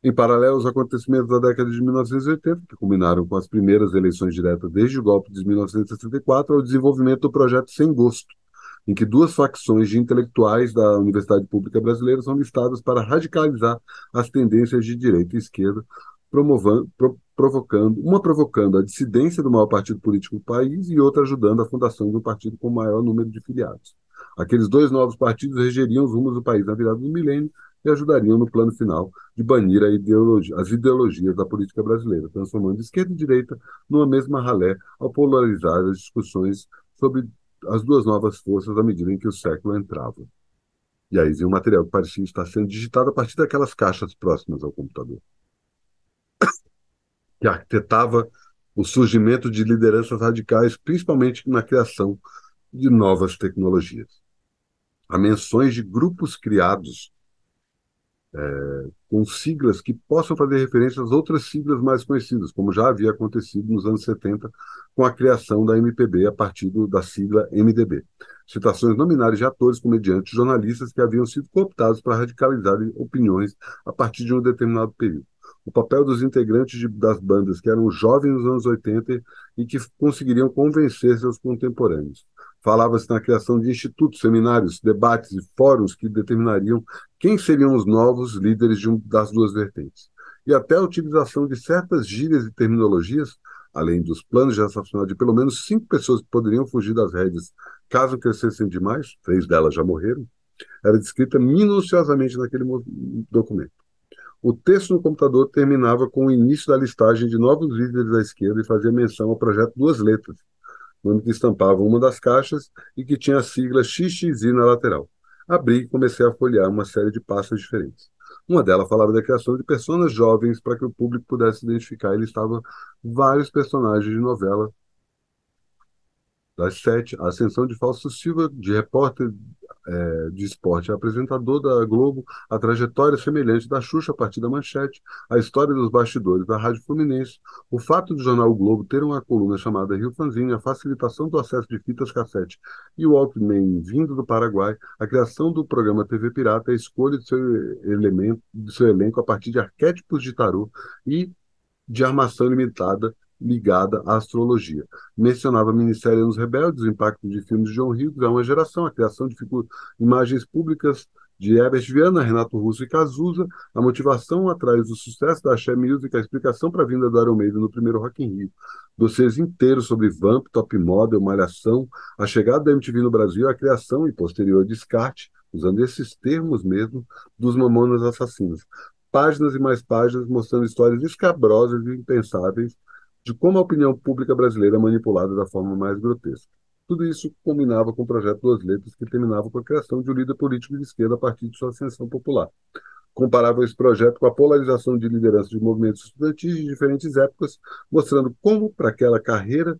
Em 0.03 0.13
paralelo 0.13 0.55
aos 0.55 0.65
acontecimentos 0.65 1.27
da 1.27 1.39
década 1.39 1.69
de 1.69 1.81
1980, 1.81 2.61
que 2.69 2.75
culminaram 2.75 3.25
com 3.25 3.35
as 3.35 3.47
primeiras 3.47 3.93
eleições 3.93 4.35
diretas 4.35 4.71
desde 4.71 4.99
o 4.99 5.03
golpe 5.03 5.31
de 5.33 5.43
1964, 5.43 6.55
ao 6.55 6.61
desenvolvimento 6.61 7.21
do 7.21 7.31
projeto 7.31 7.71
Sem 7.71 7.91
Gosto, 7.91 8.35
em 8.87 8.93
que 8.93 9.03
duas 9.03 9.33
facções 9.33 9.89
de 9.89 9.97
intelectuais 9.97 10.73
da 10.73 10.99
Universidade 10.99 11.45
Pública 11.47 11.81
Brasileira 11.81 12.21
são 12.21 12.37
listadas 12.37 12.81
para 12.81 13.01
radicalizar 13.01 13.81
as 14.13 14.29
tendências 14.29 14.85
de 14.85 14.95
direita 14.95 15.35
e 15.35 15.39
esquerda, 15.39 15.83
promovendo, 16.29 16.87
pro, 16.95 17.17
provocando, 17.35 17.99
uma 18.01 18.21
provocando 18.21 18.77
a 18.77 18.83
dissidência 18.83 19.41
do 19.41 19.49
maior 19.49 19.67
partido 19.67 19.99
político 19.99 20.35
do 20.35 20.41
país 20.41 20.87
e 20.89 20.99
outra 20.99 21.23
ajudando 21.23 21.61
a 21.61 21.65
fundação 21.65 22.09
de 22.11 22.15
um 22.15 22.21
partido 22.21 22.57
com 22.57 22.69
maior 22.69 23.01
número 23.01 23.29
de 23.29 23.41
filiados. 23.41 23.95
Aqueles 24.37 24.67
dois 24.67 24.91
novos 24.91 25.15
partidos 25.15 25.57
regeriam 25.57 26.03
os 26.03 26.11
rumos 26.11 26.33
do 26.33 26.43
país 26.43 26.65
na 26.65 26.73
virada 26.73 26.97
do 26.97 27.09
milênio 27.09 27.51
e 27.85 27.89
ajudariam 27.89 28.37
no 28.37 28.49
plano 28.49 28.71
final 28.71 29.11
de 29.35 29.43
banir 29.43 29.83
ideologia, 29.83 30.55
as 30.57 30.69
ideologias 30.69 31.35
da 31.35 31.45
política 31.45 31.83
brasileira, 31.83 32.27
transformando 32.29 32.81
esquerda 32.81 33.13
e 33.13 33.15
direita 33.15 33.57
numa 33.89 34.07
mesma 34.07 34.41
ralé 34.41 34.75
ao 34.99 35.11
polarizar 35.11 35.85
as 35.85 35.99
discussões 35.99 36.67
sobre 36.95 37.27
as 37.67 37.83
duas 37.83 38.05
novas 38.05 38.37
forças 38.39 38.77
à 38.77 38.83
medida 38.83 39.11
em 39.13 39.17
que 39.17 39.27
o 39.27 39.31
século 39.31 39.77
entrava. 39.77 40.25
E 41.11 41.19
aí 41.19 41.31
vinha 41.31 41.47
um 41.47 41.51
material 41.51 41.85
que 41.85 41.91
parecia 41.91 42.23
estar 42.23 42.45
sendo 42.45 42.67
digitado 42.67 43.11
a 43.11 43.13
partir 43.13 43.35
daquelas 43.35 43.73
caixas 43.73 44.13
próximas 44.15 44.63
ao 44.63 44.71
computador, 44.71 45.21
que 47.39 47.47
arquitetava 47.47 48.27
o 48.75 48.83
surgimento 48.83 49.49
de 49.49 49.63
lideranças 49.63 50.19
radicais, 50.19 50.75
principalmente 50.75 51.47
na 51.47 51.63
criação 51.63 52.19
de 52.73 52.89
novas 52.89 53.37
tecnologias. 53.37 54.24
Há 55.07 55.17
menções 55.17 55.73
de 55.73 55.83
grupos 55.83 56.35
criados 56.35 57.11
é, 58.33 58.87
com 59.09 59.23
siglas 59.23 59.79
que 59.79 59.93
possam 59.93 60.35
fazer 60.35 60.57
referência 60.57 61.01
às 61.01 61.11
outras 61.11 61.45
siglas 61.45 61.81
mais 61.81 62.03
conhecidas, 62.03 62.51
como 62.51 62.71
já 62.73 62.89
havia 62.89 63.11
acontecido 63.11 63.71
nos 63.71 63.85
anos 63.85 64.03
70 64.03 64.49
com 64.93 65.05
a 65.05 65.11
criação 65.11 65.65
da 65.65 65.77
MPB 65.77 66.27
a 66.27 66.31
partir 66.33 66.69
do, 66.69 66.85
da 66.85 67.01
sigla 67.01 67.47
MDB. 67.51 68.03
Citações 68.45 68.97
nominais 68.97 69.37
de 69.37 69.45
atores, 69.45 69.79
comediantes, 69.79 70.33
jornalistas 70.33 70.91
que 70.91 71.01
haviam 71.01 71.25
sido 71.25 71.47
cooptados 71.51 72.01
para 72.01 72.17
radicalizar 72.17 72.77
opiniões 72.95 73.55
a 73.85 73.93
partir 73.93 74.25
de 74.25 74.33
um 74.33 74.41
determinado 74.41 74.93
período. 74.97 75.25
O 75.65 75.71
papel 75.71 76.03
dos 76.03 76.21
integrantes 76.21 76.79
de, 76.79 76.87
das 76.87 77.19
bandas, 77.19 77.59
que 77.61 77.69
eram 77.69 77.89
jovens 77.89 78.33
nos 78.33 78.45
anos 78.45 78.65
80 78.65 79.21
e 79.57 79.65
que 79.65 79.77
conseguiriam 79.97 80.49
convencer 80.49 81.17
seus 81.17 81.37
contemporâneos. 81.39 82.25
Falava-se 82.65 83.07
na 83.07 83.21
criação 83.21 83.59
de 83.59 83.69
institutos, 83.69 84.19
seminários, 84.19 84.79
debates 84.81 85.31
e 85.33 85.49
fóruns 85.55 85.93
que 85.93 86.09
determinariam 86.09 86.83
quem 87.19 87.37
seriam 87.37 87.75
os 87.75 87.85
novos 87.85 88.37
líderes 88.37 88.79
de 88.79 88.89
um, 88.89 88.99
das 89.05 89.31
duas 89.31 89.53
vertentes. 89.53 90.09
E 90.47 90.51
até 90.51 90.73
a 90.73 90.81
utilização 90.81 91.45
de 91.45 91.55
certas 91.55 92.07
gírias 92.07 92.43
e 92.43 92.51
terminologias, 92.51 93.37
além 93.71 94.01
dos 94.01 94.23
planos 94.23 94.55
de 94.55 94.63
assassinato 94.63 95.05
de 95.05 95.13
pelo 95.13 95.31
menos 95.31 95.63
cinco 95.67 95.85
pessoas 95.85 96.21
que 96.21 96.27
poderiam 96.31 96.65
fugir 96.65 96.95
das 96.95 97.13
rédeas 97.13 97.53
caso 97.87 98.17
crescessem 98.17 98.67
demais, 98.67 99.15
três 99.21 99.45
delas 99.45 99.75
já 99.75 99.83
morreram, 99.83 100.25
era 100.83 100.97
descrita 100.97 101.37
minuciosamente 101.37 102.35
naquele 102.35 102.65
documento. 103.29 103.73
O 104.41 104.53
texto 104.53 104.91
no 104.91 105.01
computador 105.03 105.49
terminava 105.49 106.09
com 106.09 106.25
o 106.25 106.31
início 106.31 106.73
da 106.73 106.77
listagem 106.77 107.29
de 107.29 107.37
novos 107.37 107.77
líderes 107.77 108.11
da 108.11 108.21
esquerda 108.21 108.59
e 108.59 108.65
fazia 108.65 108.91
menção 108.91 109.29
ao 109.29 109.37
projeto 109.37 109.73
Duas 109.75 109.99
Letras, 109.99 110.37
nome 111.09 111.21
que 111.21 111.29
estampava 111.29 111.81
uma 111.81 111.99
das 111.99 112.19
caixas 112.19 112.71
e 112.97 113.05
que 113.05 113.17
tinha 113.17 113.37
a 113.37 113.43
sigla 113.43 113.83
XXI 113.83 114.51
na 114.53 114.65
lateral. 114.65 115.09
Abri 115.47 115.77
e 115.77 115.87
comecei 115.87 116.25
a 116.25 116.33
folhear 116.33 116.69
uma 116.69 116.85
série 116.85 117.11
de 117.11 117.19
pastas 117.19 117.59
diferentes. 117.61 118.09
Uma 118.47 118.63
delas 118.63 118.87
falava 118.87 119.13
da 119.13 119.23
criação 119.23 119.57
de 119.57 119.63
personas 119.63 120.11
jovens 120.11 120.59
para 120.59 120.77
que 120.77 120.85
o 120.85 120.91
público 120.91 121.25
pudesse 121.27 121.65
identificar 121.65 122.13
e 122.15 122.17
listava 122.19 122.61
vários 123.03 123.49
personagens 123.49 124.11
de 124.11 124.19
novela 124.19 124.71
das 126.57 126.81
sete, 126.81 127.15
a 127.19 127.27
ascensão 127.27 127.67
de 127.67 127.75
Fausto 127.75 128.09
Silva, 128.09 128.49
de 128.51 128.73
repórter 128.73 129.31
é, 129.87 130.29
de 130.31 130.43
esporte 130.43 130.91
apresentador 130.91 131.61
da 131.61 131.85
Globo, 131.85 132.23
a 132.49 132.57
trajetória 132.57 133.17
semelhante 133.17 133.67
da 133.69 133.79
Xuxa 133.79 134.11
a 134.11 134.15
partir 134.15 134.41
da 134.41 134.49
manchete, 134.49 135.01
a 135.29 135.37
história 135.37 135.73
dos 135.73 135.91
bastidores 135.91 136.45
da 136.45 136.57
Rádio 136.57 136.81
Fluminense, 136.81 137.39
o 137.69 137.77
fato 137.77 138.15
do 138.15 138.23
jornal 138.23 138.49
o 138.49 138.55
Globo 138.55 138.83
ter 138.83 139.03
uma 139.03 139.21
coluna 139.21 139.57
chamada 139.57 139.95
Rio 139.95 140.11
Fanzine, 140.11 140.53
a 140.53 140.59
facilitação 140.59 141.29
do 141.29 141.37
acesso 141.37 141.67
de 141.67 141.77
fitas 141.79 142.11
cassete 142.11 142.59
e 142.97 143.05
o 143.05 143.11
Walkman 143.11 143.81
vindo 143.81 144.15
do 144.15 144.25
Paraguai, 144.25 144.75
a 144.97 145.05
criação 145.05 145.51
do 145.51 145.63
programa 145.63 146.05
TV 146.05 146.31
Pirata, 146.31 146.71
a 146.71 146.75
escolha 146.75 147.19
de 147.19 147.27
seu, 147.27 147.37
elemento, 147.83 148.41
de 148.53 148.73
seu 148.73 148.87
elenco 148.87 149.19
a 149.19 149.23
partir 149.23 149.51
de 149.51 149.59
arquétipos 149.59 150.23
de 150.23 150.33
tarô 150.33 150.69
e 151.05 151.31
de 151.87 152.03
armação 152.03 152.47
limitada 152.47 153.15
ligada 153.39 154.01
à 154.05 154.17
astrologia. 154.17 154.85
Mencionava 155.17 155.71
a 155.71 155.73
minissérie 155.73 156.21
Anos 156.21 156.37
Rebeldes, 156.37 156.83
o 156.83 156.87
impacto 156.89 157.27
de 157.27 157.41
filmes 157.41 157.69
de 157.69 157.75
John 157.75 157.89
Hughes 157.89 158.21
a 158.21 158.29
uma 158.29 158.43
geração, 158.43 158.85
a 158.85 158.91
criação 158.91 159.27
de 159.27 159.35
imagens 159.99 160.45
públicas 160.45 161.07
de 161.37 161.57
Herbert 161.57 161.85
Viana, 161.91 162.23
Renato 162.23 162.57
Russo 162.57 162.83
e 162.83 162.87
Cazuza, 162.87 163.45
a 163.73 163.81
motivação 163.81 164.49
atrás 164.49 164.87
do 164.87 164.95
sucesso 164.95 165.43
da 165.43 165.53
Axé 165.53 165.75
Music, 165.75 166.15
a 166.15 166.19
explicação 166.19 166.71
para 166.71 166.83
a 166.83 166.85
vinda 166.85 167.09
do 167.09 167.21
Iron 167.21 167.35
Maiden 167.35 167.59
no 167.59 167.69
primeiro 167.69 167.99
Rock 167.99 168.23
in 168.23 168.35
Rio, 168.35 168.51
dossiês 168.97 169.37
inteiros 169.37 169.85
sobre 169.87 170.09
Vamp, 170.09 170.45
Top 170.51 170.77
Model, 170.77 171.19
Malhação, 171.19 171.87
a 172.17 172.25
chegada 172.25 172.63
da 172.63 172.71
MTV 172.71 173.01
no 173.01 173.11
Brasil, 173.11 173.49
a 173.49 173.53
criação 173.53 174.07
e 174.07 174.13
posterior 174.13 174.65
descarte, 174.65 175.29
usando 175.51 175.83
esses 175.83 176.15
termos 176.15 176.63
mesmo, 176.63 177.05
dos 177.37 177.55
Mamonas 177.55 178.01
Assassinos. 178.01 178.65
Páginas 179.11 179.55
e 179.55 179.59
mais 179.59 179.81
páginas 179.81 180.27
mostrando 180.27 180.65
histórias 180.65 181.03
escabrosas 181.03 181.85
e 181.85 181.95
impensáveis 181.95 182.75
de 183.25 183.33
como 183.33 183.57
a 183.57 183.61
opinião 183.61 183.97
pública 183.97 184.35
brasileira 184.35 184.75
é 184.75 184.79
manipulada 184.79 185.33
da 185.35 185.47
forma 185.47 185.75
mais 185.75 185.99
grotesca. 185.99 186.47
Tudo 186.87 187.03
isso 187.03 187.33
combinava 187.43 187.91
com 187.91 188.03
o 188.03 188.05
projeto 188.05 188.39
Duas 188.41 188.63
Letras, 188.63 188.95
que 188.95 189.05
terminava 189.07 189.49
com 189.49 189.57
a 189.57 189.63
criação 189.63 190.03
de 190.03 190.11
um 190.11 190.13
líder 190.13 190.35
político 190.35 190.77
de 190.77 190.83
esquerda 190.83 191.15
a 191.15 191.17
partir 191.17 191.49
de 191.49 191.57
sua 191.57 191.69
ascensão 191.69 192.07
popular. 192.07 192.47
Comparava 193.15 193.63
esse 193.63 193.75
projeto 193.75 194.19
com 194.19 194.27
a 194.27 194.33
polarização 194.33 194.95
de 194.95 195.07
lideranças 195.07 195.49
de 195.49 195.59
movimentos 195.59 196.05
estudantis 196.05 196.55
de 196.55 196.65
diferentes 196.65 197.17
épocas, 197.17 197.57
mostrando 197.91 198.35
como, 198.39 198.69
para 198.71 198.89
aquela 198.89 199.19
carreira, 199.19 199.79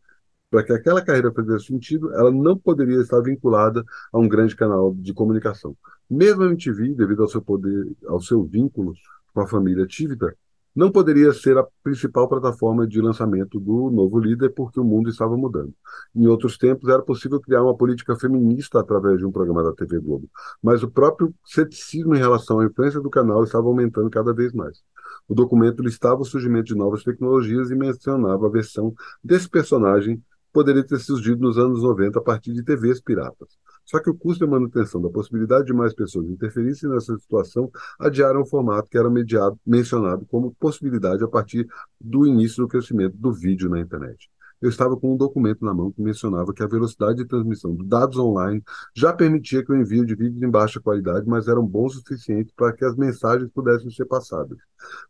para 0.50 0.64
que 0.64 0.74
aquela 0.74 1.04
carreira 1.04 1.32
fizesse 1.32 1.66
sentido, 1.66 2.12
ela 2.16 2.32
não 2.32 2.58
poderia 2.58 3.00
estar 3.02 3.22
vinculada 3.22 3.84
a 4.12 4.18
um 4.18 4.28
grande 4.28 4.56
canal 4.56 4.96
de 4.96 5.14
comunicação. 5.14 5.78
Mesmo 6.10 6.44
a 6.44 6.48
MTV, 6.48 6.96
devido 6.96 7.22
ao 7.22 7.30
seu 7.30 7.42
poder, 7.42 7.86
ao 8.08 8.20
seu 8.20 8.44
vínculo 8.44 8.94
com 9.34 9.42
a 9.42 9.48
família 9.48 9.86
Tivita, 9.86 10.36
não 10.76 10.92
poderia 10.92 11.32
ser 11.32 11.58
a 11.58 11.66
principal 11.82 12.28
plataforma 12.28 12.86
de 12.86 13.00
lançamento 13.00 13.60
do 13.60 13.90
novo 13.90 14.20
líder 14.20 14.50
porque 14.50 14.80
o 14.80 14.84
mundo 14.84 15.10
estava 15.10 15.38
mudando. 15.38 15.74
Em 16.14 16.28
outros 16.28 16.58
tempos 16.58 16.90
era 16.90 17.02
possível 17.02 17.40
criar 17.40 17.64
uma 17.64 17.76
política 17.76 18.16
feminista 18.16 18.80
através 18.80 19.20
de 19.20 19.26
um 19.26 19.32
programa 19.32 19.64
da 19.64 19.74
TV 19.74 20.00
Globo, 20.00 20.30
mas 20.62 20.84
o 20.84 20.92
próprio 20.92 21.34
ceticismo 21.46 22.14
em 22.14 22.20
relação 22.20 22.60
à 22.60 22.66
influência 22.66 23.00
do 23.00 23.10
canal 23.10 23.44
estava 23.44 23.68
aumentando 23.68 24.10
cada 24.10 24.34
vez 24.34 24.52
mais. 24.52 24.84
O 25.28 25.34
documento 25.34 25.82
listava 25.82 26.22
o 26.22 26.26
surgimento 26.26 26.66
de 26.66 26.76
novas 26.76 27.04
tecnologias 27.04 27.72
e 27.72 27.76
mencionava 27.76 28.46
a 28.46 28.50
versão 28.50 28.94
desse 29.24 29.50
personagem 29.50 30.22
poderia 30.52 30.86
ter 30.86 31.00
surgido 31.00 31.42
nos 31.42 31.58
anos 31.58 31.84
90 31.84 32.18
a 32.18 32.22
partir 32.22 32.54
de 32.54 32.64
TVs 32.64 33.02
piratas. 33.02 33.50
Só 33.86 34.00
que 34.00 34.10
o 34.10 34.16
custo 34.16 34.46
de 34.46 34.52
manutenção 34.52 35.02
da 35.02 35.10
possibilidade 35.10 35.66
de 35.66 35.74
mais 35.74 35.94
pessoas 35.94 36.28
interferissem 36.28 36.90
nessa 36.90 37.18
situação 37.18 37.72
adiaram 38.00 38.42
o 38.42 38.46
formato 38.46 38.90
que 38.90 38.98
era 38.98 39.10
mediado, 39.10 39.60
mencionado 39.66 40.26
como 40.26 40.56
possibilidade 40.56 41.24
a 41.24 41.28
partir 41.28 41.68
do 42.02 42.26
início 42.26 42.64
do 42.64 42.68
crescimento 42.68 43.16
do 43.18 43.32
vídeo 43.32 43.70
na 43.70 43.80
internet. 43.80 44.30
Eu 44.62 44.70
estava 44.70 44.98
com 44.98 45.14
um 45.14 45.18
documento 45.18 45.64
na 45.64 45.74
mão 45.74 45.92
que 45.92 46.02
mencionava 46.02 46.54
que 46.54 46.64
a 46.64 46.68
velocidade 46.68 47.18
de 47.18 47.26
transmissão 47.26 47.76
de 47.76 47.84
dados 47.86 48.18
online 48.18 48.64
já 48.96 49.14
permitia 49.14 49.64
que 49.64 49.72
o 49.72 49.76
envio 49.76 50.06
de 50.06 50.16
vídeos 50.16 50.42
em 50.42 50.50
baixa 50.50 50.80
qualidade, 50.80 51.28
mas 51.28 51.48
eram 51.48 51.64
bons 51.66 51.96
o 51.96 52.00
suficiente 52.00 52.54
para 52.56 52.74
que 52.74 52.84
as 52.84 52.96
mensagens 52.96 53.52
pudessem 53.54 53.92
ser 53.92 54.06
passadas. 54.06 54.58